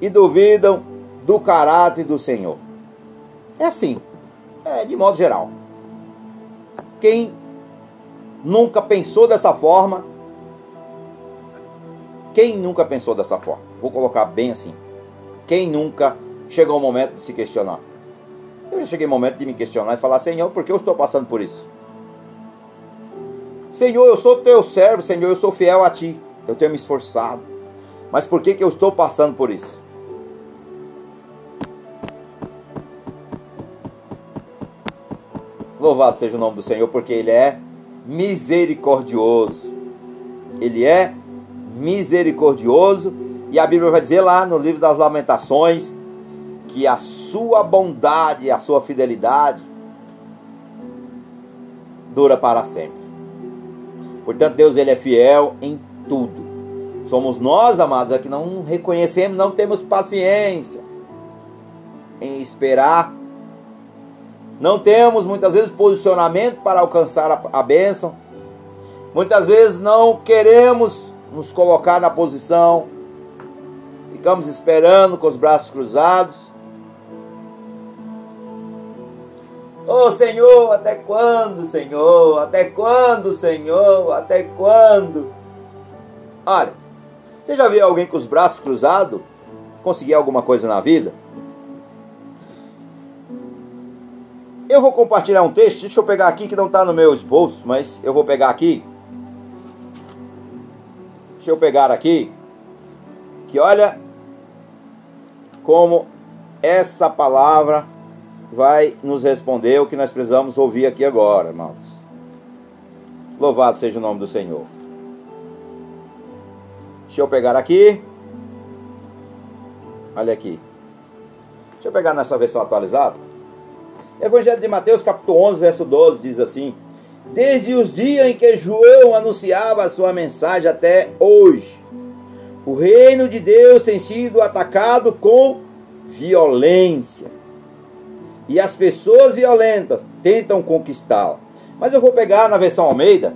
[0.00, 0.82] e duvidam
[1.24, 2.56] do caráter do Senhor.
[3.58, 4.00] É assim,
[4.64, 5.50] é de modo geral.
[7.00, 7.32] Quem
[8.44, 10.04] nunca pensou dessa forma?
[12.34, 13.62] Quem nunca pensou dessa forma?
[13.80, 14.74] Vou colocar bem assim.
[15.46, 16.16] Quem nunca
[16.48, 17.80] chegou ao momento de se questionar?
[18.70, 20.94] Eu já cheguei ao momento de me questionar e falar: Senhor, por que eu estou
[20.94, 21.66] passando por isso?
[23.70, 27.42] Senhor, eu sou teu servo, Senhor, eu sou fiel a ti eu tenho me esforçado.
[28.10, 29.78] Mas por que, que eu estou passando por isso?
[35.78, 37.60] Louvado seja o nome do Senhor, porque Ele é
[38.06, 39.72] misericordioso.
[40.58, 41.14] Ele é
[41.76, 43.12] misericordioso.
[43.50, 45.94] E a Bíblia vai dizer lá no livro das Lamentações
[46.68, 49.62] que a sua bondade a sua fidelidade
[52.14, 52.98] dura para sempre.
[54.24, 56.48] Portanto, Deus ele é fiel em tudo.
[57.08, 60.80] Somos nós, amados, é que não reconhecemos, não temos paciência
[62.20, 63.14] em esperar.
[64.60, 68.16] Não temos muitas vezes posicionamento para alcançar a, a bênção.
[69.14, 72.86] Muitas vezes não queremos nos colocar na posição.
[74.12, 76.48] Ficamos esperando com os braços cruzados.
[79.86, 82.38] Oh Senhor, até quando, Senhor?
[82.42, 84.12] Até quando, Senhor?
[84.12, 85.37] Até quando?
[86.50, 86.72] Olha,
[87.44, 89.20] você já viu alguém com os braços cruzados
[89.82, 91.12] conseguir alguma coisa na vida?
[94.66, 97.64] Eu vou compartilhar um texto, deixa eu pegar aqui que não está no meu esboço,
[97.66, 98.82] mas eu vou pegar aqui.
[101.34, 102.32] Deixa eu pegar aqui.
[103.48, 104.00] Que olha
[105.62, 106.06] como
[106.62, 107.84] essa palavra
[108.50, 111.76] vai nos responder o que nós precisamos ouvir aqui agora, irmãos.
[113.38, 114.77] Louvado seja o nome do Senhor.
[117.08, 118.02] Deixa eu pegar aqui.
[120.14, 120.60] Olha aqui.
[121.72, 123.16] Deixa eu pegar nessa versão atualizada.
[124.20, 126.74] Evangelho de Mateus, capítulo 11, verso 12, diz assim:
[127.32, 131.82] Desde os dias em que João anunciava a sua mensagem até hoje,
[132.66, 135.62] o reino de Deus tem sido atacado com
[136.04, 137.28] violência.
[138.46, 141.40] E as pessoas violentas tentam conquistá-la.
[141.80, 143.34] Mas eu vou pegar na versão Almeida.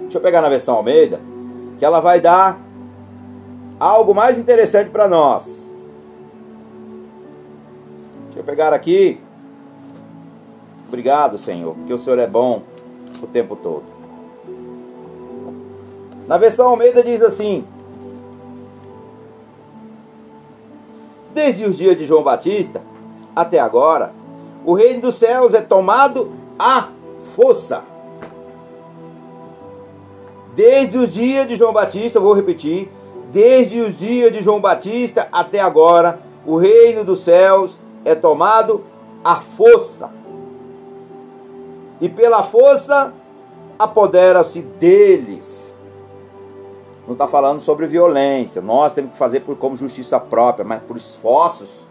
[0.00, 1.29] Deixa eu pegar na versão Almeida
[1.80, 2.60] que ela vai dar
[3.80, 5.66] algo mais interessante para nós.
[8.26, 9.18] Deixa eu pegar aqui.
[10.86, 12.62] Obrigado, Senhor, porque o Senhor é bom
[13.22, 13.84] o tempo todo.
[16.28, 17.64] Na versão Almeida diz assim:
[21.32, 22.82] Desde os dias de João Batista
[23.34, 24.12] até agora,
[24.66, 26.88] o reino dos céus é tomado à
[27.34, 27.82] força
[30.60, 32.90] desde os dias de João Batista, vou repetir,
[33.32, 38.84] desde os dias de João Batista até agora, o reino dos céus é tomado
[39.24, 40.10] à força.
[41.98, 43.10] E pela força
[43.78, 45.74] apodera-se deles.
[47.06, 48.60] Não está falando sobre violência.
[48.60, 51.86] Nós temos que fazer por como justiça própria, mas por esforços.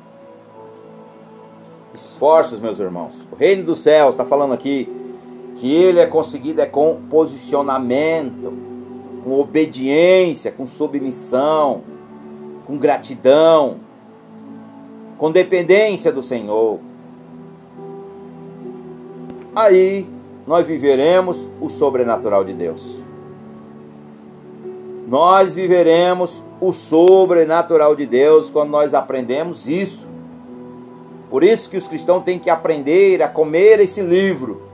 [1.92, 3.28] Esforços, meus irmãos.
[3.32, 4.88] O reino dos céus está falando aqui
[5.60, 8.54] que ele é conseguido é com posicionamento,
[9.26, 11.84] com obediência, com submissão,
[12.66, 13.78] com gratidão,
[15.18, 16.80] com dependência do Senhor.
[19.54, 20.08] Aí
[20.48, 23.04] nós viveremos o sobrenatural de Deus.
[25.10, 30.08] Nós viveremos o sobrenatural de Deus quando nós aprendemos isso.
[31.30, 34.69] Por isso que os cristãos têm que aprender a comer esse livro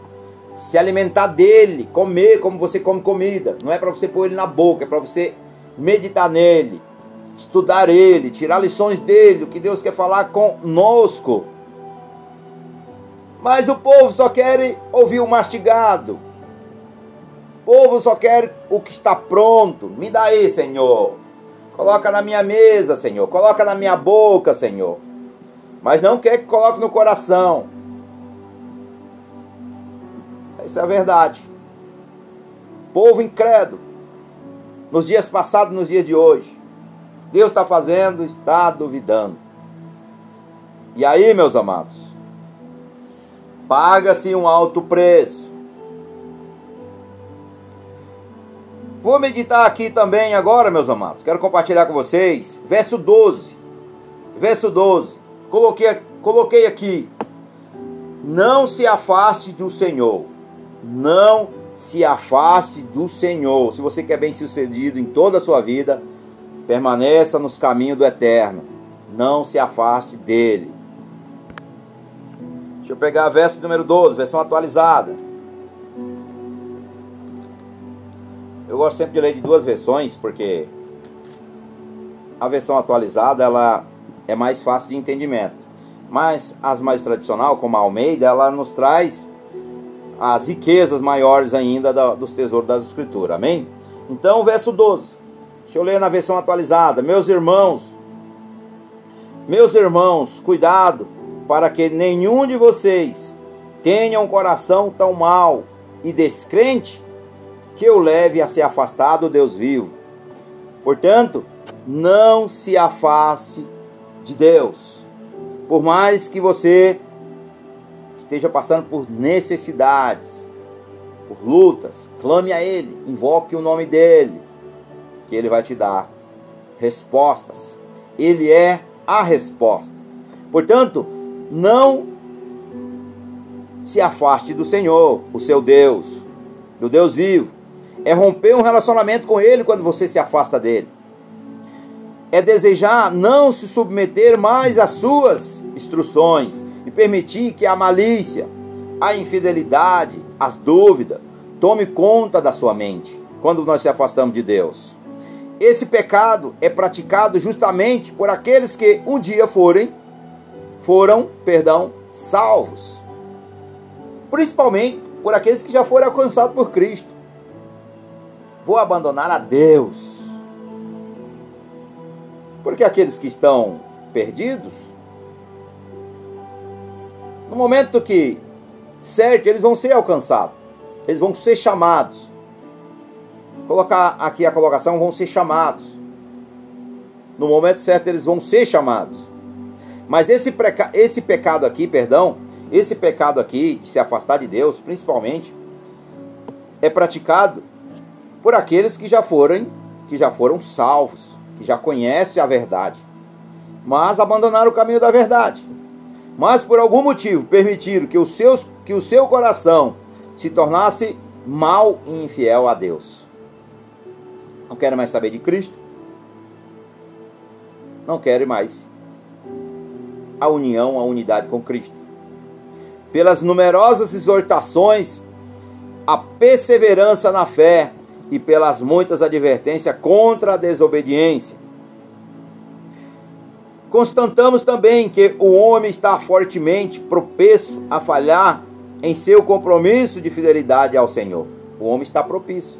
[0.55, 3.57] se alimentar dele, comer como você come comida.
[3.61, 5.33] Não é para você pôr ele na boca, é para você
[5.77, 6.81] meditar nele,
[7.35, 11.45] estudar ele, tirar lições dele, o que Deus quer falar conosco.
[13.41, 16.17] Mas o povo só quer ouvir o mastigado.
[17.61, 19.87] O povo só quer o que está pronto.
[19.87, 21.15] Me dá aí, Senhor.
[21.75, 23.27] Coloca na minha mesa, Senhor.
[23.27, 24.97] Coloca na minha boca, Senhor.
[25.81, 27.67] Mas não quer que coloque no coração.
[30.65, 31.41] Isso é a verdade.
[32.91, 33.81] Povo incrédulo,
[34.91, 36.57] nos dias passados nos dias de hoje.
[37.31, 39.35] Deus está fazendo, está duvidando.
[40.95, 42.09] E aí, meus amados,
[43.67, 45.51] paga-se um alto preço.
[49.03, 51.21] Vou meditar aqui também agora, meus amados.
[51.21, 52.59] Quero compartilhar com vocês.
[52.67, 53.55] Verso 12.
[54.37, 55.13] Verso 12.
[55.49, 57.07] Coloquei, coloquei aqui.
[58.23, 60.34] Não se afaste do Senhor
[60.83, 63.73] não se afaste do Senhor.
[63.73, 66.01] Se você quer bem sucedido em toda a sua vida,
[66.67, 68.63] permaneça nos caminhos do eterno.
[69.15, 70.71] Não se afaste dele.
[72.77, 75.15] Deixa eu pegar a verso número 12, versão atualizada.
[78.67, 80.67] Eu gosto sempre de ler de duas versões, porque
[82.39, 83.85] a versão atualizada ela
[84.27, 85.55] é mais fácil de entendimento.
[86.09, 89.25] Mas as mais tradicional, como a Almeida, ela nos traz
[90.19, 93.35] as riquezas maiores ainda dos tesouros das Escrituras.
[93.35, 93.67] Amém?
[94.09, 95.15] Então, verso 12.
[95.65, 97.01] Deixa eu ler na versão atualizada.
[97.01, 97.93] Meus irmãos,
[99.47, 101.07] meus irmãos, cuidado
[101.47, 103.35] para que nenhum de vocês
[103.83, 105.63] tenha um coração tão mau
[106.03, 107.03] e descrente
[107.75, 109.89] que o leve a se afastar do Deus vivo.
[110.83, 111.43] Portanto,
[111.85, 113.65] não se afaste
[114.23, 115.03] de Deus.
[115.67, 116.99] Por mais que você
[118.25, 120.49] esteja passando por necessidades,
[121.27, 124.41] por lutas, clame a Ele, invoque o nome dEle,
[125.27, 126.09] que Ele vai te dar
[126.79, 127.79] respostas.
[128.17, 129.93] Ele é a resposta.
[130.51, 131.05] Portanto,
[131.51, 132.07] não
[133.83, 136.23] se afaste do Senhor, o seu Deus,
[136.79, 137.51] do Deus vivo.
[138.03, 140.87] É romper um relacionamento com Ele quando você se afasta dele.
[142.31, 148.47] É desejar não se submeter mais às suas instruções, e permitir que a malícia,
[149.01, 151.19] a infidelidade, as dúvidas
[151.59, 154.95] tome conta da sua mente quando nós se afastamos de Deus.
[155.59, 159.93] Esse pecado é praticado justamente por aqueles que um dia forem
[160.81, 163.01] foram, perdão, salvos.
[164.29, 167.09] Principalmente por aqueles que já foram alcançados por Cristo.
[168.63, 170.19] Vou abandonar a Deus.
[172.63, 173.79] Porque aqueles que estão
[174.13, 174.73] perdidos
[177.55, 178.37] no momento que
[179.01, 180.53] certo, eles vão ser alcançados.
[181.07, 182.29] Eles vão ser chamados.
[183.65, 185.81] Colocar aqui a colocação, vão ser chamados.
[187.39, 189.25] No momento certo, eles vão ser chamados.
[190.05, 190.53] Mas esse,
[190.93, 192.39] esse pecado aqui, perdão,
[192.73, 195.55] esse pecado aqui de se afastar de Deus, principalmente,
[196.81, 197.63] é praticado
[198.43, 199.67] por aqueles que já foram,
[200.09, 202.99] que já foram salvos, que já conhecem a verdade,
[203.85, 205.65] mas abandonaram o caminho da verdade
[206.37, 209.95] mas por algum motivo permitiram que, os seus, que o seu coração
[210.35, 213.25] se tornasse mal e infiel a Deus.
[214.69, 215.77] Não querem mais saber de Cristo.
[218.05, 218.87] Não querem mais
[220.39, 221.95] a união, a unidade com Cristo.
[223.11, 225.23] Pelas numerosas exortações,
[226.05, 227.93] a perseverança na fé
[228.29, 231.64] e pelas muitas advertências contra a desobediência
[233.95, 238.61] Constatamos também que o homem está fortemente propenso a falhar
[239.01, 241.47] em seu compromisso de fidelidade ao Senhor.
[241.79, 242.77] O homem está propício.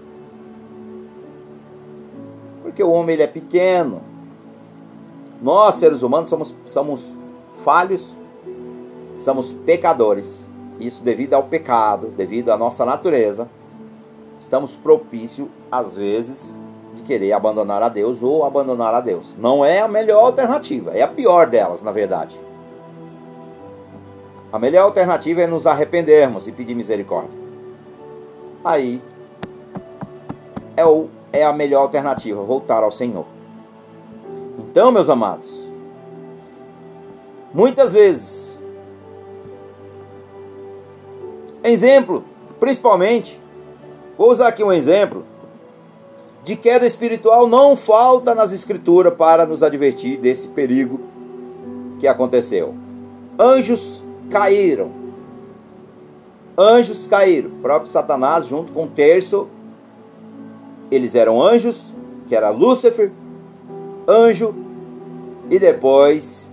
[2.61, 4.01] Porque o homem ele é pequeno.
[5.41, 7.13] Nós, seres humanos, somos, somos
[7.63, 8.13] falhos,
[9.17, 10.49] somos pecadores.
[10.81, 13.49] Isso devido ao pecado, devido à nossa natureza.
[14.37, 16.53] Estamos propícios, às vezes,
[17.05, 19.33] querer abandonar a Deus ou abandonar a Deus.
[19.37, 22.35] Não é a melhor alternativa, é a pior delas, na verdade.
[24.51, 27.37] A melhor alternativa é nos arrependermos e pedir misericórdia.
[28.63, 29.01] Aí
[30.75, 33.25] é, o, é a melhor alternativa, voltar ao Senhor.
[34.57, 35.69] Então, meus amados,
[37.53, 38.59] muitas vezes,
[41.63, 42.23] exemplo,
[42.59, 43.39] principalmente,
[44.17, 45.25] vou usar aqui um exemplo
[46.45, 50.99] de queda espiritual não falta nas escrituras para nos advertir desse perigo
[51.99, 52.75] que aconteceu.
[53.37, 54.91] Anjos caíram.
[56.55, 57.49] Anjos caíram.
[57.49, 59.47] O próprio Satanás, junto com o terço,
[60.91, 61.91] eles eram anjos,
[62.27, 63.11] que era Lúcifer,
[64.07, 64.53] anjo,
[65.49, 66.47] e depois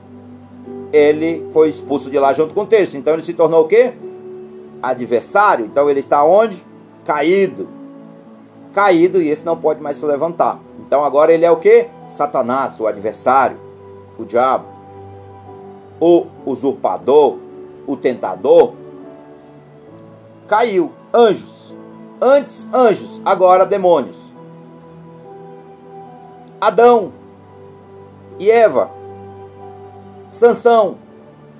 [0.90, 2.96] ele foi expulso de lá junto com o terço.
[2.96, 3.92] Então ele se tornou o quê?
[4.82, 5.66] Adversário.
[5.66, 6.64] Então ele está onde?
[7.04, 7.81] Caído
[8.72, 10.58] caído e esse não pode mais se levantar.
[10.80, 11.88] Então agora ele é o que?
[12.08, 13.58] Satanás, o adversário,
[14.18, 14.66] o diabo,
[16.00, 17.38] o usurpador,
[17.86, 18.74] o tentador.
[20.46, 20.92] Caiu.
[21.14, 21.74] Anjos.
[22.20, 24.16] Antes anjos, agora demônios.
[26.60, 27.12] Adão
[28.38, 28.90] e Eva.
[30.28, 30.96] Sansão,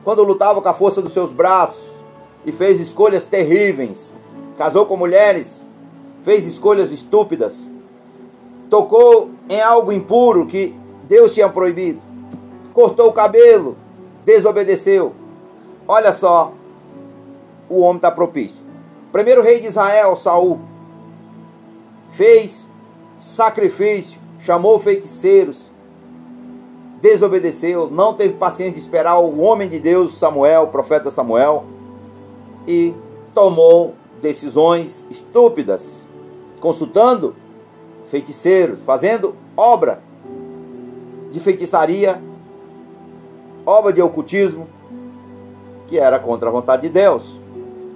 [0.04, 1.96] quando lutava com a força dos seus braços
[2.46, 4.14] e fez escolhas terríveis,
[4.56, 5.66] casou com mulheres
[6.22, 7.70] fez escolhas estúpidas,
[8.70, 12.00] tocou em algo impuro que Deus tinha proibido,
[12.72, 13.76] cortou o cabelo,
[14.24, 15.12] desobedeceu.
[15.86, 16.52] Olha só,
[17.68, 18.64] o homem está propício.
[19.10, 20.60] Primeiro rei de Israel, Saul,
[22.10, 22.70] fez
[23.16, 25.70] sacrifício, chamou feiticeiros,
[27.00, 31.64] desobedeceu, não teve paciência de esperar o homem de Deus, Samuel, o profeta Samuel,
[32.66, 32.94] e
[33.34, 36.01] tomou decisões estúpidas
[36.62, 37.34] consultando
[38.04, 40.00] feiticeiros, fazendo obra
[41.32, 42.22] de feitiçaria,
[43.66, 44.68] obra de ocultismo,
[45.88, 47.40] que era contra a vontade de Deus.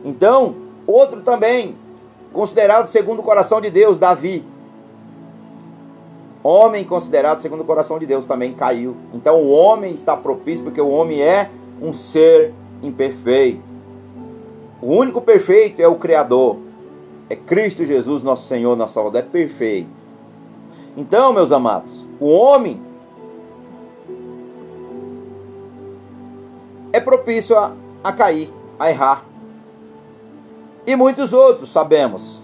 [0.05, 1.77] Então, outro também,
[2.33, 4.45] considerado segundo o coração de Deus, Davi.
[6.43, 8.97] Homem considerado segundo o coração de Deus também caiu.
[9.13, 11.51] Então o homem está propício porque o homem é
[11.81, 12.53] um ser
[12.83, 13.65] imperfeito.
[14.81, 16.66] O único perfeito é o Criador
[17.29, 20.07] é Cristo Jesus, nosso Senhor, nosso Salvador, é perfeito.
[20.97, 22.81] Então, meus amados, o homem
[26.93, 27.73] é propício a,
[28.03, 29.25] a cair, a errar.
[30.87, 32.43] E muitos outros sabemos.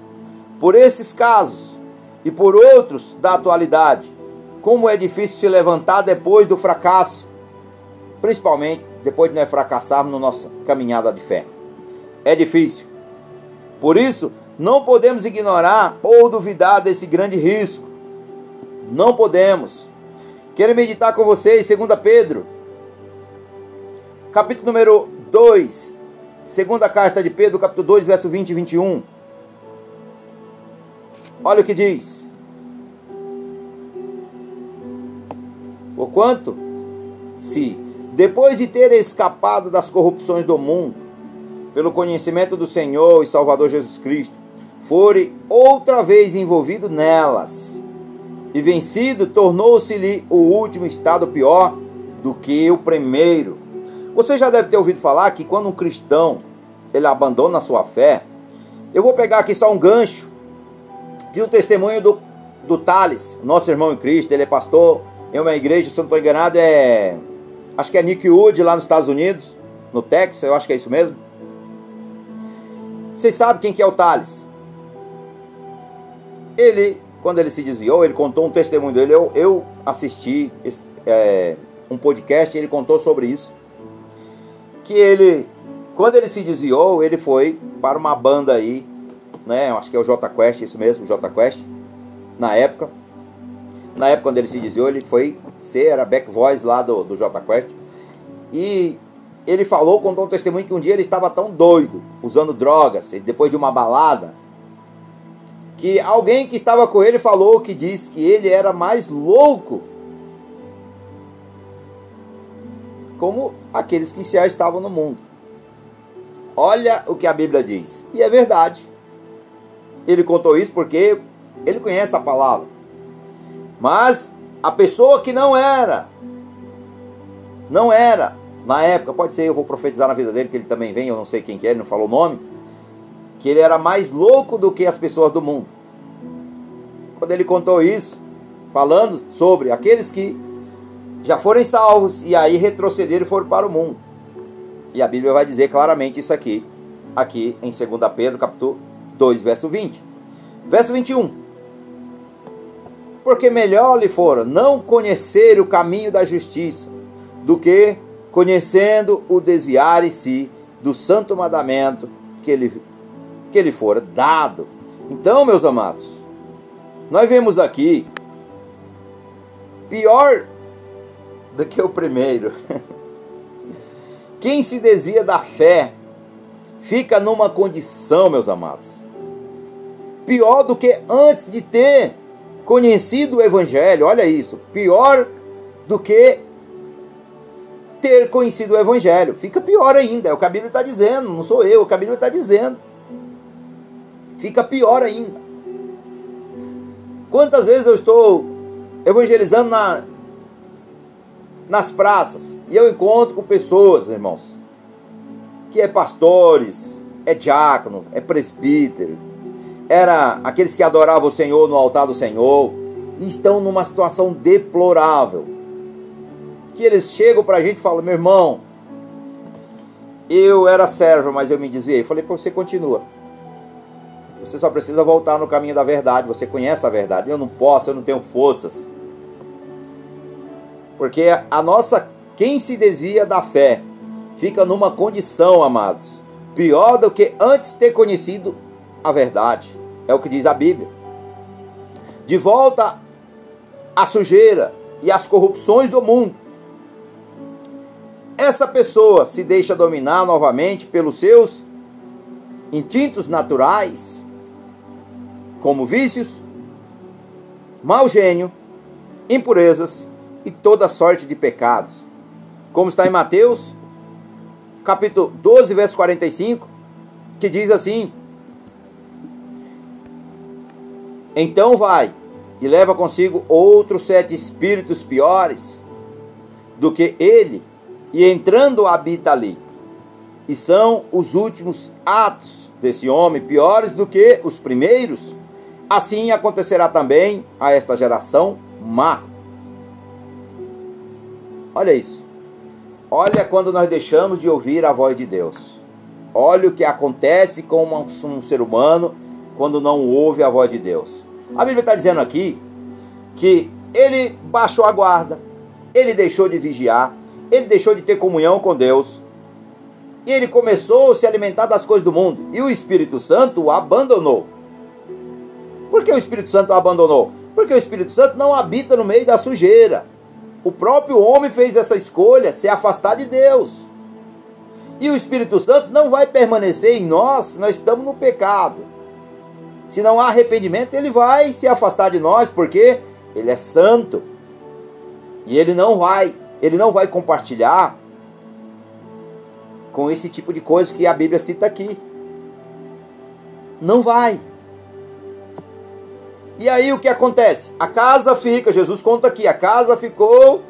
[0.58, 1.78] Por esses casos
[2.24, 4.12] e por outros da atualidade,
[4.60, 7.26] como é difícil se levantar depois do fracasso,
[8.20, 11.44] principalmente depois de nós fracassarmos na nossa caminhada de fé.
[12.24, 12.86] É difícil.
[13.80, 14.30] Por isso,
[14.62, 17.84] não podemos ignorar ou duvidar desse grande risco.
[18.92, 19.88] Não podemos.
[20.54, 22.46] Quero meditar com vocês, 2 Pedro,
[24.30, 25.96] capítulo número 2,
[26.46, 29.02] segunda carta de Pedro, capítulo 2, verso 20 e 21.
[31.42, 32.28] Olha o que diz.
[35.96, 36.56] Porquanto,
[37.36, 37.76] se,
[38.12, 40.94] depois de ter escapado das corrupções do mundo,
[41.74, 44.41] pelo conhecimento do Senhor e Salvador Jesus Cristo,
[44.82, 47.82] fore outra vez envolvido nelas
[48.54, 51.76] e vencido, tornou-se-lhe o último estado pior
[52.22, 53.58] do que o primeiro.
[54.14, 56.40] Você já deve ter ouvido falar que quando um cristão
[56.92, 58.22] ele abandona a sua fé,
[58.92, 60.30] eu vou pegar aqui só um gancho
[61.32, 62.18] de um testemunho do,
[62.68, 65.00] do Thales, nosso irmão em Cristo, ele é pastor
[65.32, 67.16] em uma igreja, se eu não estou enganado, é.
[67.78, 69.56] Acho que é Nick Wood, lá nos Estados Unidos,
[69.94, 71.16] no Texas, eu acho que é isso mesmo.
[73.14, 74.46] Vocês sabem quem que é o Thales?
[76.56, 79.14] Ele, quando ele se desviou, ele contou um testemunho dele.
[79.14, 80.52] Eu, eu assisti
[81.06, 81.56] é,
[81.90, 83.52] um podcast e ele contou sobre isso.
[84.84, 85.46] Que ele,
[85.96, 88.84] quando ele se desviou, ele foi para uma banda aí,
[89.46, 89.70] né?
[89.72, 91.60] Acho que é o J Quest, isso mesmo, J Quest,
[92.38, 92.90] na época.
[93.96, 97.16] Na época quando ele se desviou, ele foi ser, era back voice lá do, do
[97.16, 97.68] J Quest.
[98.52, 98.98] E
[99.46, 103.50] ele falou, contou um testemunho que um dia ele estava tão doido, usando drogas, depois
[103.50, 104.34] de uma balada,
[105.82, 109.82] que alguém que estava com ele falou que diz que ele era mais louco
[113.18, 115.18] como aqueles que já estavam no mundo.
[116.56, 118.06] Olha o que a Bíblia diz.
[118.14, 118.80] E é verdade.
[120.06, 121.20] Ele contou isso porque
[121.66, 122.68] ele conhece a palavra.
[123.80, 126.06] Mas a pessoa que não era,
[127.68, 130.92] não era, na época, pode ser, eu vou profetizar na vida dele, que ele também
[130.92, 132.51] vem, eu não sei quem que é, ele não falou o nome,
[133.42, 135.66] que ele era mais louco do que as pessoas do mundo.
[137.18, 138.16] Quando ele contou isso,
[138.72, 140.36] falando sobre aqueles que
[141.24, 143.96] já foram salvos e aí retrocederam e foram para o mundo.
[144.94, 146.64] E a Bíblia vai dizer claramente isso aqui,
[147.16, 148.78] aqui em 2 Pedro, capítulo
[149.18, 150.00] 2, verso 20.
[150.66, 151.32] Verso 21.
[153.24, 156.88] Porque melhor lhe fora não conhecer o caminho da justiça,
[157.42, 157.96] do que
[158.30, 160.48] conhecendo o desviar-se
[160.80, 162.08] do santo mandamento
[162.42, 162.72] que ele,
[163.52, 164.66] que ele fora dado.
[165.10, 166.18] Então, meus amados,
[167.10, 168.06] nós vemos aqui
[169.90, 170.46] pior
[171.54, 172.50] do que o primeiro.
[174.40, 175.92] Quem se desvia da fé
[176.80, 178.86] fica numa condição, meus amados,
[180.26, 182.14] pior do que antes de ter
[182.64, 185.28] conhecido o Evangelho, olha isso, pior
[185.86, 186.40] do que
[188.00, 189.34] ter conhecido o Evangelho.
[189.34, 191.86] Fica pior ainda, é o que a Bíblia está dizendo, não sou eu, é o
[191.86, 192.76] que a Bíblia está dizendo.
[194.42, 195.40] Fica pior ainda.
[197.30, 198.44] Quantas vezes eu estou
[199.06, 200.02] evangelizando na,
[201.68, 204.58] nas praças e eu encontro com pessoas, irmãos,
[205.70, 209.16] que é pastores, é diácono, é presbítero,
[209.88, 212.72] era aqueles que adoravam o Senhor no altar do Senhor
[213.20, 215.44] e estão numa situação deplorável.
[216.74, 218.58] Que eles chegam para a gente e falam: meu irmão,
[220.28, 222.00] eu era servo, mas eu me desviei.
[222.00, 223.21] Eu falei: você continua.
[224.42, 226.26] Você só precisa voltar no caminho da verdade.
[226.26, 227.30] Você conhece a verdade.
[227.30, 228.90] Eu não posso, eu não tenho forças.
[230.98, 233.80] Porque a nossa, quem se desvia da fé,
[234.36, 236.20] fica numa condição, amados,
[236.54, 238.54] pior do que antes ter conhecido
[239.02, 239.70] a verdade.
[240.08, 240.88] É o que diz a Bíblia.
[242.26, 242.98] De volta
[243.94, 246.34] à sujeira e às corrupções do mundo.
[248.36, 251.62] Essa pessoa se deixa dominar novamente pelos seus
[252.72, 254.21] instintos naturais,
[255.62, 256.28] como vícios,
[257.84, 258.50] mau gênio,
[259.30, 260.08] impurezas
[260.44, 262.02] e toda sorte de pecados.
[262.72, 263.72] Como está em Mateus,
[264.84, 266.68] capítulo 12, verso 45,
[267.38, 268.12] que diz assim:
[271.36, 272.12] Então vai
[272.60, 275.82] e leva consigo outros sete espíritos piores
[276.76, 277.62] do que ele,
[278.12, 279.56] e entrando habita ali.
[280.48, 285.36] E são os últimos atos desse homem piores do que os primeiros.
[285.88, 289.22] Assim acontecerá também a esta geração má.
[291.74, 292.24] Olha isso.
[293.10, 295.78] Olha quando nós deixamos de ouvir a voz de Deus.
[296.34, 299.14] Olha o que acontece com um ser humano
[299.56, 301.22] quando não ouve a voz de Deus.
[301.54, 302.58] A Bíblia está dizendo aqui
[303.36, 305.38] que ele baixou a guarda,
[305.94, 307.14] ele deixou de vigiar,
[307.50, 309.20] ele deixou de ter comunhão com Deus,
[310.24, 313.70] e ele começou a se alimentar das coisas do mundo, e o Espírito Santo o
[313.70, 314.46] abandonou.
[315.92, 317.32] Por que o Espírito Santo abandonou?
[317.54, 320.06] Porque o Espírito Santo não habita no meio da sujeira.
[320.64, 323.76] O próprio homem fez essa escolha, se afastar de Deus.
[324.98, 328.78] E o Espírito Santo não vai permanecer em nós se nós estamos no pecado.
[329.86, 332.98] Se não há arrependimento, ele vai se afastar de nós, porque
[333.36, 334.22] ele é santo.
[335.44, 337.98] E ele não vai, ele não vai compartilhar
[339.92, 341.98] com esse tipo de coisa que a Bíblia cita aqui.
[343.78, 344.40] Não vai.
[346.62, 347.72] E aí o que acontece?
[347.76, 350.62] A casa fica, Jesus conta aqui, a casa ficou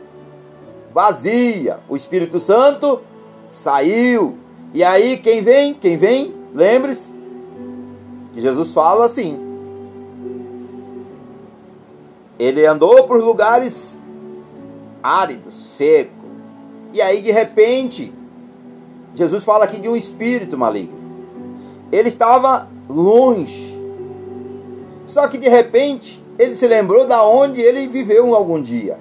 [0.91, 1.81] vazia.
[1.87, 3.03] O Espírito Santo
[3.51, 4.39] saiu.
[4.73, 5.75] E aí quem vem?
[5.75, 6.35] Quem vem?
[6.55, 7.13] Lembre-se,
[8.33, 9.39] que Jesus fala assim.
[12.39, 14.01] Ele andou por lugares
[15.03, 16.25] áridos, seco.
[16.95, 18.11] E aí de repente,
[19.15, 20.99] Jesus fala aqui de um espírito maligno.
[21.93, 23.72] Ele estava longe.
[25.13, 28.97] Só que de repente, ele se lembrou da onde ele viveu algum dia.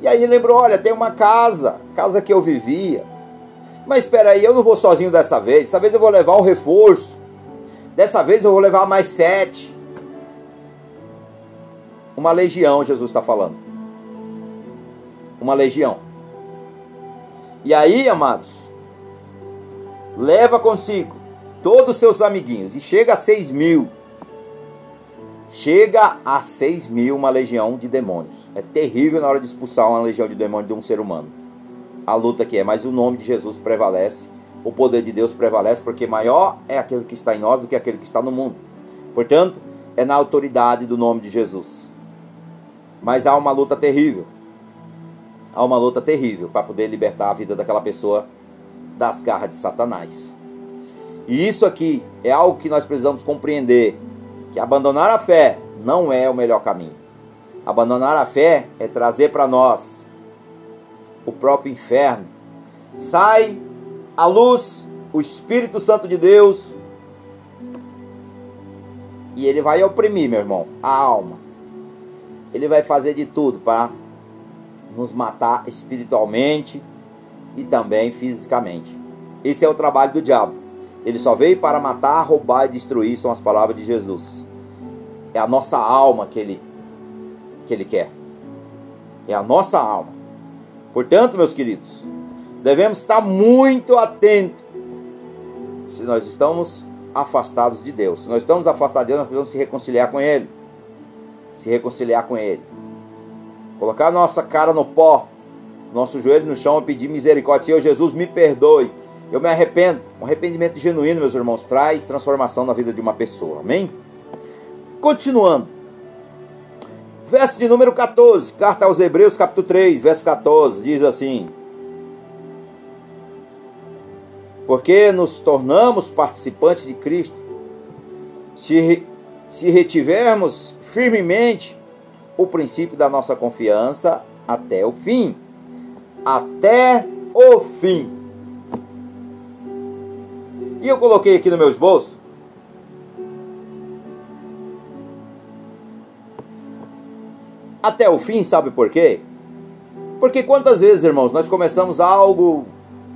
[0.00, 3.04] E aí ele lembrou, olha, tem uma casa, casa que eu vivia
[3.86, 5.64] mas espera aí, eu não vou sozinho dessa vez.
[5.64, 7.16] Dessa vez eu vou levar um reforço.
[7.94, 9.72] Dessa vez eu vou levar mais sete.
[12.16, 13.54] Uma legião, Jesus está falando.
[15.40, 15.98] Uma legião.
[17.64, 18.50] E aí, amados,
[20.16, 21.14] leva consigo
[21.66, 22.76] todos os seus amiguinhos.
[22.76, 23.88] E chega a seis mil.
[25.50, 28.46] Chega a seis mil uma legião de demônios.
[28.54, 31.46] É terrível na hora de expulsar uma legião de demônios de um ser humano
[32.06, 34.28] a luta que é, mas o nome de Jesus prevalece,
[34.62, 37.74] o poder de Deus prevalece, porque maior é aquele que está em nós do que
[37.74, 38.54] aquele que está no mundo.
[39.12, 39.58] Portanto,
[39.96, 41.92] é na autoridade do nome de Jesus.
[43.02, 44.24] Mas há uma luta terrível.
[45.52, 48.26] Há uma luta terrível para poder libertar a vida daquela pessoa
[48.96, 50.35] das garras de Satanás.
[51.26, 53.98] E isso aqui é algo que nós precisamos compreender:
[54.52, 56.94] que abandonar a fé não é o melhor caminho.
[57.64, 60.06] Abandonar a fé é trazer para nós
[61.24, 62.26] o próprio inferno.
[62.96, 63.58] Sai
[64.16, 66.72] a luz, o Espírito Santo de Deus,
[69.36, 71.36] e ele vai oprimir, meu irmão, a alma.
[72.54, 73.90] Ele vai fazer de tudo para
[74.96, 76.82] nos matar espiritualmente
[77.54, 78.96] e também fisicamente.
[79.44, 80.65] Esse é o trabalho do diabo.
[81.06, 84.44] Ele só veio para matar, roubar e destruir, são as palavras de Jesus.
[85.32, 86.60] É a nossa alma que ele
[87.66, 88.10] que ele quer.
[89.28, 90.10] É a nossa alma.
[90.92, 92.02] Portanto, meus queridos,
[92.62, 94.64] devemos estar muito atentos
[95.86, 96.84] se nós estamos
[97.14, 98.24] afastados de Deus.
[98.24, 100.48] Se nós estamos afastados de Deus, nós precisamos se reconciliar com Ele.
[101.54, 102.62] Se reconciliar com Ele.
[103.78, 105.28] Colocar nossa cara no pó,
[105.94, 107.66] nosso joelho no chão e pedir misericórdia.
[107.66, 108.90] Senhor Jesus, me perdoe.
[109.30, 110.00] Eu me arrependo.
[110.20, 113.60] Um arrependimento genuíno, meus irmãos, traz transformação na vida de uma pessoa.
[113.60, 113.90] Amém?
[115.00, 115.68] Continuando.
[117.26, 121.48] Verso de número 14, carta aos Hebreus, capítulo 3, verso 14, diz assim:
[124.64, 127.40] Porque nos tornamos participantes de Cristo,
[128.54, 129.04] se,
[129.50, 131.76] se retivermos firmemente
[132.36, 135.34] o princípio da nossa confiança até o fim.
[136.24, 138.15] Até o fim.
[140.80, 142.16] E eu coloquei aqui no meu esboço
[147.86, 149.20] até o fim, sabe por quê?
[150.18, 152.66] Porque quantas vezes, irmãos, nós começamos algo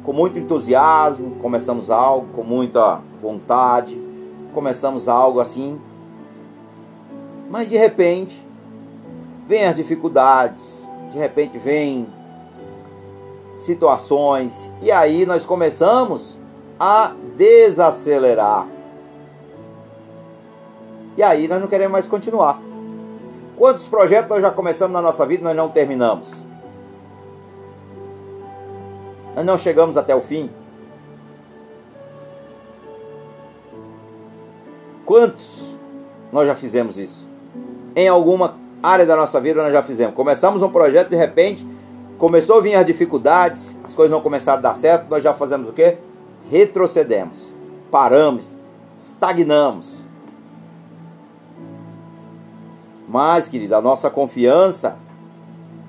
[0.04, 4.00] com muito entusiasmo, começamos algo com muita vontade,
[4.54, 5.78] começamos algo assim,
[7.50, 8.40] mas de repente
[9.46, 12.06] vem as dificuldades, de repente vem
[13.58, 16.39] situações e aí nós começamos
[16.80, 18.66] a desacelerar.
[21.14, 22.58] E aí nós não queremos mais continuar.
[23.58, 26.46] Quantos projetos nós já começamos na nossa vida e nós não terminamos?
[29.36, 30.50] Nós não chegamos até o fim.
[35.04, 35.76] Quantos
[36.32, 37.28] nós já fizemos isso?
[37.94, 40.14] Em alguma área da nossa vida nós já fizemos.
[40.14, 41.66] Começamos um projeto de repente,
[42.16, 45.68] começou a vir as dificuldades, as coisas não começaram a dar certo, nós já fazemos
[45.68, 45.98] o quê?
[46.50, 47.54] Retrocedemos,
[47.92, 48.56] paramos,
[48.98, 50.00] estagnamos.
[53.08, 54.96] Mas, querida, a nossa confiança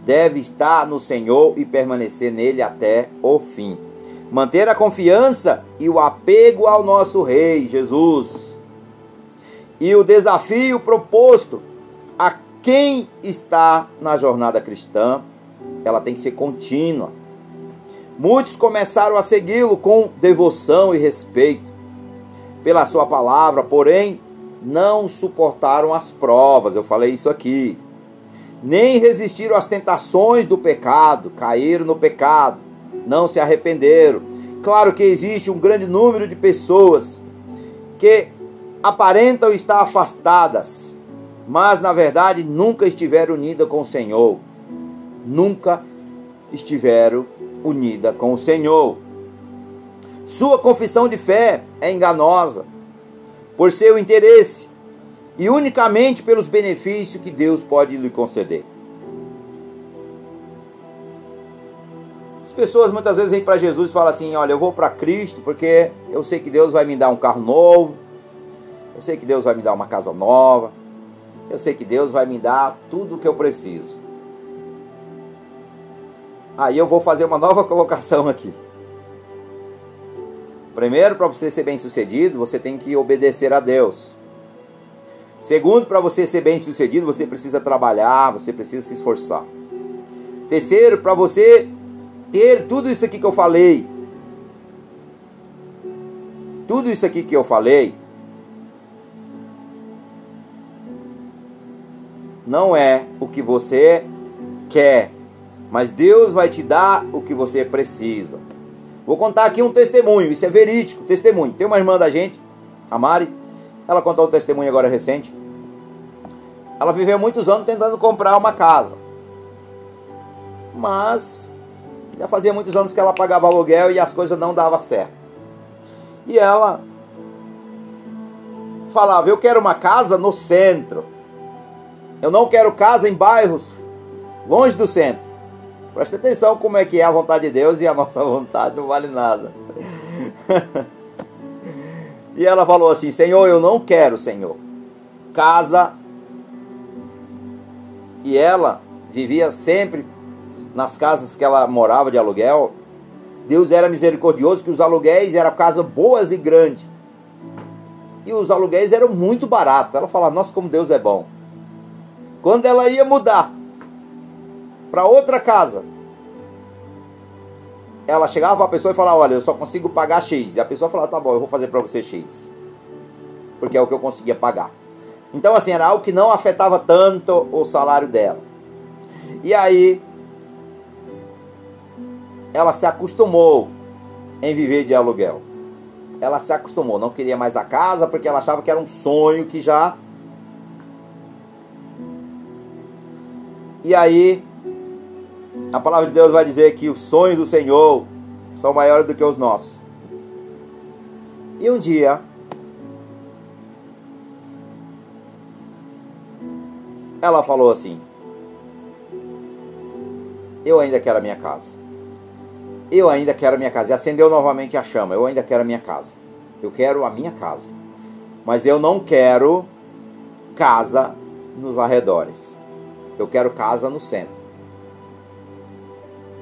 [0.06, 3.76] deve estar no Senhor e permanecer nele até o fim.
[4.32, 8.56] Manter a confiança e o apego ao nosso Rei Jesus.
[9.80, 11.60] E o desafio proposto
[12.20, 15.22] a quem está na jornada cristã,
[15.84, 17.12] ela tem que ser contínua.
[18.22, 21.72] Muitos começaram a segui-lo com devoção e respeito
[22.64, 24.20] pela sua palavra, porém
[24.62, 27.76] não suportaram as provas, eu falei isso aqui.
[28.62, 32.60] Nem resistiram às tentações do pecado, caíram no pecado,
[33.08, 34.22] não se arrependeram.
[34.62, 37.20] Claro que existe um grande número de pessoas
[37.98, 38.28] que
[38.84, 40.94] aparentam estar afastadas,
[41.48, 44.38] mas na verdade nunca estiveram unidas com o Senhor.
[45.26, 45.82] Nunca
[46.54, 47.26] estiveram
[47.64, 48.98] unidas com o Senhor.
[50.26, 52.66] Sua confissão de fé é enganosa
[53.58, 54.70] por seu interesse
[55.38, 58.64] e unicamente pelos benefícios que Deus pode lhe conceder.
[62.44, 65.42] As pessoas muitas vezes vêm para Jesus e falam assim: Olha, eu vou para Cristo
[65.42, 67.96] porque eu sei que Deus vai me dar um carro novo,
[68.96, 70.72] eu sei que Deus vai me dar uma casa nova,
[71.50, 74.01] eu sei que Deus vai me dar tudo o que eu preciso.
[76.58, 78.54] Aí eu vou fazer uma nova colocação aqui.
[80.76, 84.16] Primeiro, para você ser bem sucedido, você tem que obedecer a Deus.
[85.40, 89.44] Segundo, para você ser bem sucedido, você precisa trabalhar, você precisa se esforçar.
[90.48, 91.68] Terceiro, para você
[92.32, 93.88] ter tudo isso aqui que eu falei,
[96.68, 97.96] tudo isso aqui que eu falei,
[102.46, 104.06] não é o que você
[104.70, 105.12] quer,
[105.72, 108.38] mas Deus vai te dar o que você precisa.
[109.08, 111.54] Vou contar aqui um testemunho, isso é verídico, testemunho.
[111.54, 112.40] Tem uma irmã da gente,
[112.90, 113.34] a Mari,
[113.88, 115.34] ela contou um testemunho agora recente.
[116.78, 118.98] Ela viveu muitos anos tentando comprar uma casa.
[120.76, 121.50] Mas
[122.20, 125.14] já fazia muitos anos que ela pagava aluguel e as coisas não davam certo.
[126.28, 126.82] E ela
[128.92, 131.06] falava: Eu quero uma casa no centro.
[132.22, 133.72] Eu não quero casa em bairros
[134.48, 135.31] longe do centro.
[135.94, 138.88] Preste atenção como é que é a vontade de Deus e a nossa vontade não
[138.88, 139.52] vale nada.
[142.36, 144.56] e ela falou assim: Senhor, eu não quero, Senhor,
[145.34, 145.94] casa.
[148.24, 150.06] E ela vivia sempre
[150.74, 152.74] nas casas que ela morava de aluguel.
[153.48, 156.86] Deus era misericordioso que os aluguéis eram casas boas e grandes.
[158.26, 159.96] E os aluguéis eram muito baratos.
[159.96, 161.26] Ela falava: Nossa, como Deus é bom.
[162.42, 163.52] Quando ela ia mudar
[164.92, 165.84] para outra casa,
[168.06, 170.58] ela chegava para a pessoa e falava: Olha, eu só consigo pagar X.
[170.58, 172.52] E a pessoa falava: Tá bom, eu vou fazer para você X.
[173.60, 174.70] Porque é o que eu conseguia pagar.
[175.34, 178.40] Então, assim, era algo que não afetava tanto o salário dela.
[179.44, 180.02] E aí,
[182.54, 183.70] ela se acostumou
[184.42, 185.42] em viver de aluguel.
[186.20, 189.46] Ela se acostumou, não queria mais a casa porque ela achava que era um sonho
[189.46, 189.96] que já
[193.84, 194.44] E aí,
[195.74, 198.06] a palavra de Deus vai dizer que os sonhos do Senhor
[198.54, 199.80] são maiores do que os nossos.
[201.60, 202.20] E um dia,
[207.22, 208.02] ela falou assim:
[210.66, 211.76] Eu ainda quero a minha casa.
[212.92, 213.92] Eu ainda quero a minha casa.
[213.92, 215.16] E acendeu novamente a chama.
[215.16, 216.16] Eu ainda quero a minha casa.
[216.62, 217.74] Eu quero a minha casa.
[218.46, 219.64] Mas eu não quero
[220.56, 221.16] casa
[221.58, 222.58] nos arredores.
[223.18, 224.41] Eu quero casa no centro.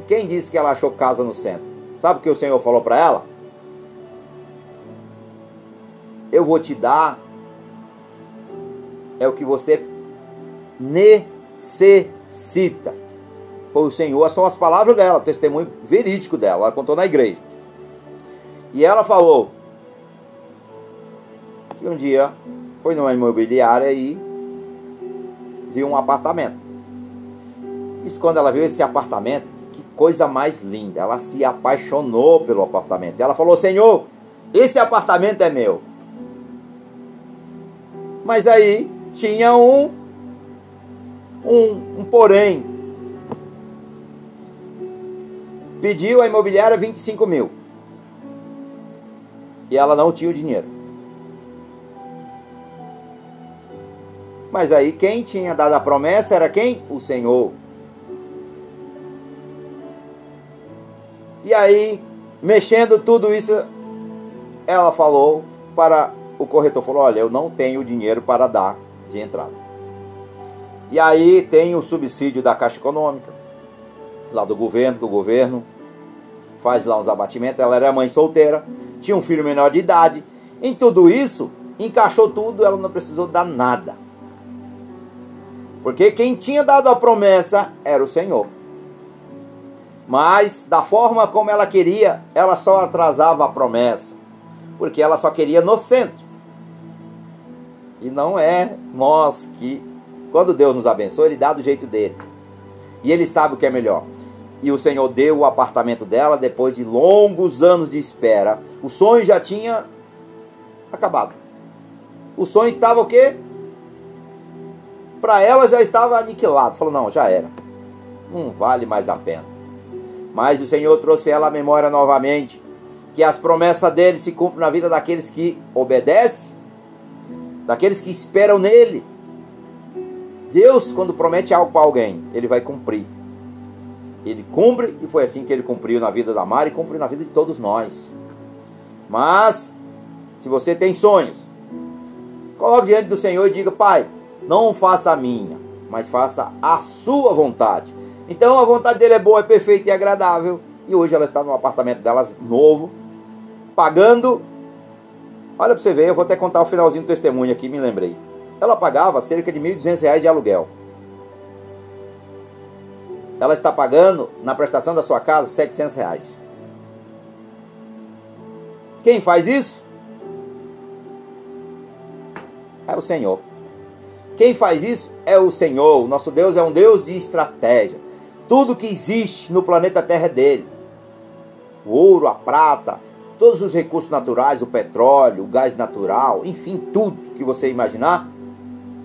[0.10, 1.72] Quem disse que ela achou casa no centro?
[1.99, 3.24] Sabe o que o Senhor falou para ela?
[6.32, 7.20] Eu vou te dar
[9.20, 9.86] é o que você
[10.80, 11.62] necessita.
[13.72, 17.38] Foi o Senhor, são as palavras dela, o testemunho verídico dela, ela contou na igreja.
[18.74, 19.51] E ela falou
[21.78, 22.34] que um dia
[22.82, 24.18] foi numa imobiliária e
[25.72, 26.57] viu um apartamento.
[28.01, 29.59] Diz quando ela viu esse apartamento, que
[30.00, 31.02] coisa mais linda.
[31.02, 33.20] Ela se apaixonou pelo apartamento.
[33.20, 34.06] Ela falou: Senhor,
[34.54, 35.82] esse apartamento é meu.
[38.24, 39.91] Mas aí tinha um,
[41.43, 42.64] um, um porém.
[45.82, 47.50] Pediu a imobiliária 25 mil.
[49.70, 50.68] E ela não tinha o dinheiro.
[54.50, 56.82] Mas aí quem tinha dado a promessa era quem?
[56.89, 57.52] O Senhor.
[61.44, 62.02] E aí,
[62.42, 63.54] mexendo tudo isso,
[64.68, 65.44] ela falou
[65.76, 68.78] para o corretor, falou, olha, eu não tenho dinheiro para dar
[69.10, 69.52] de entrada.
[70.92, 73.32] E aí tem o subsídio da Caixa Econômica,
[74.32, 75.64] lá do governo, que o governo
[76.58, 77.60] faz lá uns abatimentos.
[77.60, 78.66] Ela era mãe solteira,
[79.00, 80.24] tinha um filho menor de idade.
[80.62, 83.96] Em tudo isso, encaixou tudo, ela não precisou dar nada.
[85.82, 88.48] Porque quem tinha dado a promessa era o Senhor.
[90.10, 94.16] Mas da forma como ela queria, ela só atrasava a promessa,
[94.80, 96.26] porque ela só queria no centro.
[98.01, 99.84] E não é nós que,
[100.32, 102.18] quando Deus nos abençoa, Ele dá do jeito dele.
[103.03, 104.03] E Ele sabe o que é melhor.
[104.64, 108.60] E o Senhor deu o apartamento dela depois de longos anos de espera.
[108.82, 109.86] O sonho já tinha
[110.91, 111.34] acabado.
[112.36, 113.38] O sonho estava o quê?
[115.22, 116.78] Para ela já estava aniquilado.
[116.78, 117.49] Falou: não, já era.
[118.32, 119.49] Não vale mais a pena.
[120.34, 122.61] Mas o Senhor trouxe ela à memória novamente,
[123.13, 126.53] que as promessas dele se cumprem na vida daqueles que obedecem,
[127.65, 129.03] daqueles que esperam nele.
[130.51, 133.05] Deus, quando promete algo para alguém, ele vai cumprir.
[134.25, 137.07] Ele cumpre, e foi assim que ele cumpriu na vida da Mari e cumpre na
[137.07, 138.11] vida de todos nós.
[139.09, 139.75] Mas,
[140.38, 141.38] se você tem sonhos,
[142.57, 144.07] coloque diante do Senhor e diga: Pai,
[144.41, 145.57] não faça a minha,
[145.89, 147.93] mas faça a sua vontade.
[148.30, 150.59] Então a vontade dele é boa, é perfeita e agradável.
[150.88, 152.91] E hoje ela está no apartamento delas novo,
[153.75, 154.41] pagando.
[155.57, 158.15] Olha para você ver, eu vou até contar o finalzinho do testemunho aqui, me lembrei.
[158.61, 160.67] Ela pagava cerca de R$ 1.200 de aluguel.
[163.39, 166.38] Ela está pagando na prestação da sua casa 700 reais.
[169.01, 169.82] Quem faz isso?
[172.88, 173.39] É o Senhor.
[174.36, 176.07] Quem faz isso é o Senhor.
[176.07, 178.09] Nosso Deus é um Deus de estratégia.
[178.50, 180.66] Tudo que existe no planeta Terra é dele.
[181.86, 183.00] O ouro, a prata,
[183.38, 188.28] todos os recursos naturais, o petróleo, o gás natural, enfim, tudo que você imaginar,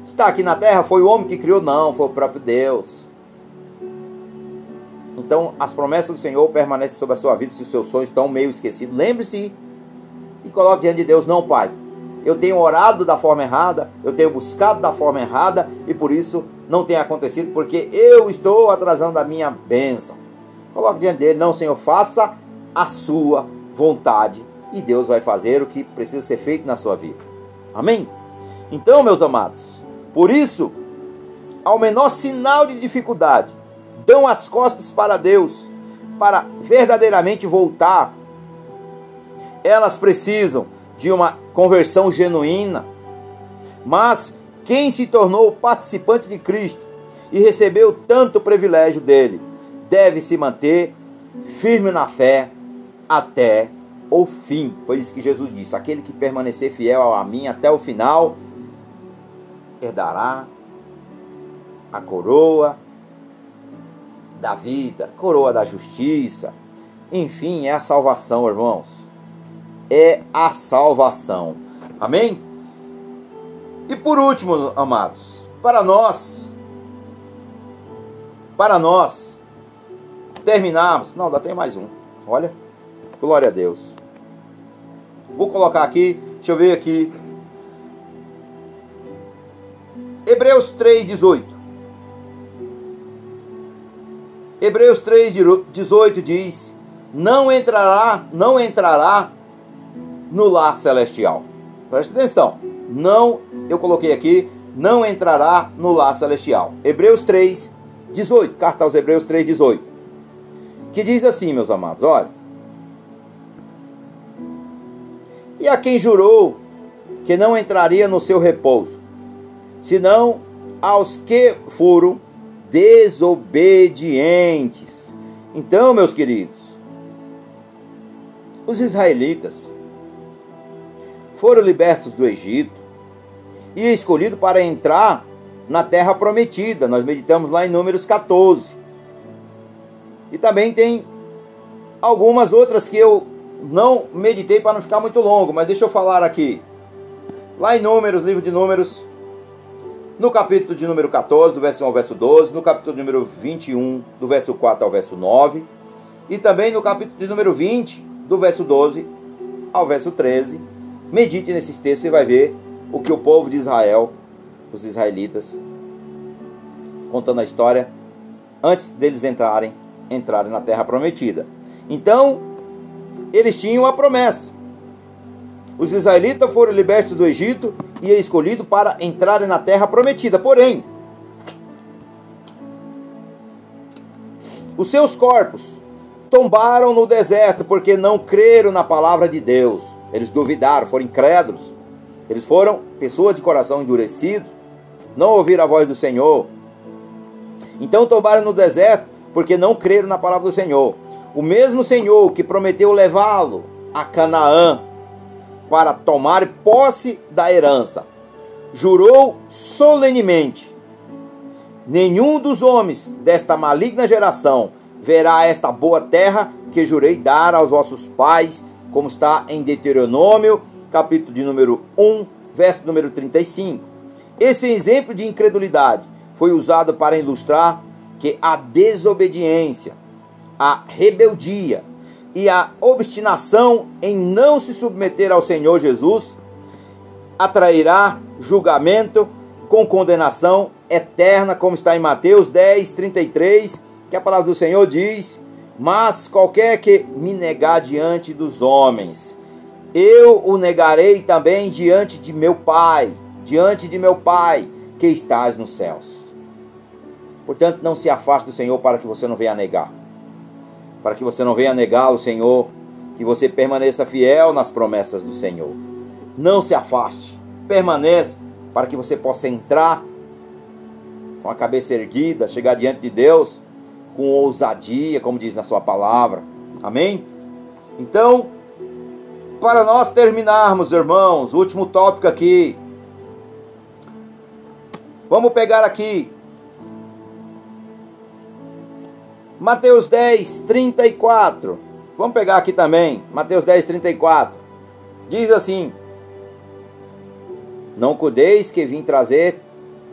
[0.06, 0.82] está aqui na Terra.
[0.82, 1.60] Foi o homem que criou?
[1.60, 3.04] Não, foi o próprio Deus.
[5.18, 8.26] Então, as promessas do Senhor permanecem sobre a sua vida se os seus sonhos estão
[8.26, 8.96] meio esquecidos.
[8.96, 9.52] Lembre-se
[10.42, 11.70] e coloque diante de Deus: Não, Pai,
[12.24, 16.44] eu tenho orado da forma errada, eu tenho buscado da forma errada e por isso
[16.68, 20.16] não tem acontecido, porque eu estou atrasando a minha bênção.
[20.72, 22.34] Coloque diante dele, não, Senhor, faça
[22.74, 27.18] a sua vontade e Deus vai fazer o que precisa ser feito na sua vida.
[27.74, 28.08] Amém?
[28.72, 29.80] Então, meus amados,
[30.12, 30.72] por isso,
[31.64, 33.52] ao menor sinal de dificuldade,
[34.06, 35.68] dão as costas para Deus,
[36.18, 38.12] para verdadeiramente voltar.
[39.62, 40.66] Elas precisam
[40.96, 42.84] de uma conversão genuína.
[43.84, 44.34] Mas
[44.64, 46.80] quem se tornou participante de Cristo
[47.30, 49.40] e recebeu tanto privilégio dele,
[49.90, 50.94] deve se manter
[51.58, 52.50] firme na fé
[53.08, 53.68] até
[54.10, 54.74] o fim.
[54.86, 58.36] Foi isso que Jesus disse: aquele que permanecer fiel a mim até o final,
[59.82, 60.46] herdará
[61.92, 62.76] a coroa
[64.40, 66.52] da vida, coroa da justiça.
[67.12, 68.86] Enfim, é a salvação, irmãos.
[69.90, 71.56] É a salvação.
[72.00, 72.40] Amém?
[73.88, 76.48] E por último, amados, para nós,
[78.56, 79.38] para nós
[80.44, 81.86] terminarmos, não, ainda tem mais um.
[82.26, 82.52] Olha,
[83.20, 83.92] glória a Deus.
[85.36, 87.12] Vou colocar aqui, deixa eu ver aqui.
[90.26, 91.44] Hebreus 3:18.
[94.60, 96.74] Hebreus 3:18 diz:
[97.12, 99.30] "Não entrará, não entrará
[100.34, 101.42] no lar celestial".
[101.88, 102.58] Preste atenção.
[102.90, 106.74] Não, eu coloquei aqui, não entrará no lar celestial.
[106.84, 109.80] Hebreus 3:18, carta aos Hebreus 3:18.
[110.92, 112.28] Que diz assim, meus amados, olha:
[115.58, 116.58] E a quem jurou
[117.24, 119.00] que não entraria no seu repouso,
[119.80, 120.40] senão
[120.82, 122.20] aos que foram
[122.70, 125.14] desobedientes.
[125.54, 126.58] Então, meus queridos,
[128.66, 129.72] os israelitas
[131.36, 132.72] foram libertos do Egito
[133.74, 135.24] e escolhidos para entrar
[135.68, 136.86] na terra prometida.
[136.86, 138.74] Nós meditamos lá em Números 14.
[140.30, 141.04] E também tem
[142.00, 143.26] algumas outras que eu
[143.62, 146.60] não meditei para não ficar muito longo, mas deixa eu falar aqui.
[147.58, 149.04] Lá em Números, livro de Números,
[150.18, 153.24] no capítulo de número 14, do verso 1 ao verso 12, no capítulo de número
[153.24, 155.64] 21, do verso 4 ao verso 9,
[156.28, 159.06] e também no capítulo de número 20, do verso 12
[159.72, 160.73] ao verso 13.
[161.12, 162.54] Medite nesses textos e vai ver
[162.92, 164.12] o que o povo de Israel,
[164.72, 165.58] os israelitas,
[167.10, 167.88] contando a história
[168.62, 169.72] antes deles entrarem,
[170.10, 171.46] entrarem na terra prometida.
[171.88, 172.40] Então,
[173.32, 174.50] eles tinham a promessa.
[175.78, 180.38] Os israelitas foram libertos do Egito e escolhidos para entrarem na terra prometida.
[180.38, 180.84] Porém,
[184.76, 185.74] os seus corpos
[186.30, 189.93] tombaram no deserto porque não creram na palavra de Deus.
[190.14, 191.74] Eles duvidaram, foram incrédulos.
[192.30, 194.46] Eles foram pessoas de coração endurecido,
[195.16, 196.46] não ouviram a voz do Senhor.
[197.80, 200.94] Então tombaram no deserto porque não creram na palavra do Senhor.
[201.34, 204.80] O mesmo Senhor que prometeu levá-lo a Canaã
[205.68, 208.06] para tomar posse da herança,
[208.72, 210.72] jurou solenemente:
[211.86, 218.06] Nenhum dos homens desta maligna geração verá esta boa terra que jurei dar aos vossos
[218.06, 218.64] pais,
[218.94, 222.24] como está em Deuteronômio, capítulo de número 1,
[222.54, 223.84] verso número 35.
[224.38, 226.04] Esse exemplo de incredulidade
[226.36, 227.82] foi usado para ilustrar
[228.20, 229.94] que a desobediência
[230.56, 231.82] a rebeldia
[232.36, 236.36] e a obstinação em não se submeter ao Senhor Jesus
[237.36, 239.28] atrairá julgamento
[239.68, 245.40] com condenação eterna, como está em Mateus 10, 33, que a palavra do Senhor diz:
[245.78, 249.36] Mas qualquer que me negar diante dos homens,
[249.92, 253.12] eu o negarei também diante de meu Pai,
[253.44, 254.68] diante de meu Pai
[254.98, 256.16] que estás nos céus.
[257.44, 259.90] Portanto, não se afaste do Senhor para que você não venha negar
[261.04, 262.66] para que você não venha negar o Senhor,
[263.14, 265.70] que você permaneça fiel nas promessas do Senhor.
[266.36, 268.40] Não se afaste, permaneça
[268.72, 270.02] para que você possa entrar
[271.42, 273.60] com a cabeça erguida, chegar diante de Deus
[274.16, 276.42] com ousadia, como diz na sua palavra.
[276.82, 277.24] Amém?
[277.98, 278.46] Então,
[279.60, 282.76] para nós terminarmos, irmãos, último tópico aqui.
[285.28, 286.30] Vamos pegar aqui
[289.64, 291.78] Mateus 10, 34.
[292.18, 293.22] Vamos pegar aqui também.
[293.32, 294.60] Mateus 10, 34.
[295.28, 295.92] Diz assim:
[297.96, 299.62] Não cuideis que vim trazer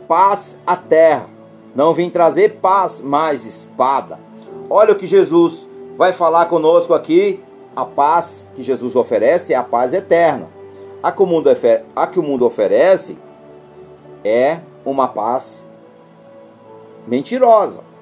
[0.08, 1.28] paz à terra.
[1.74, 4.18] Não vim trazer paz, mas espada.
[4.68, 5.66] Olha o que Jesus
[5.96, 7.40] vai falar conosco aqui.
[7.74, 10.48] A paz que Jesus oferece é a paz eterna.
[11.02, 11.48] A que o mundo,
[11.96, 13.18] a que o mundo oferece
[14.24, 15.64] é uma paz
[17.06, 17.82] mentirosa.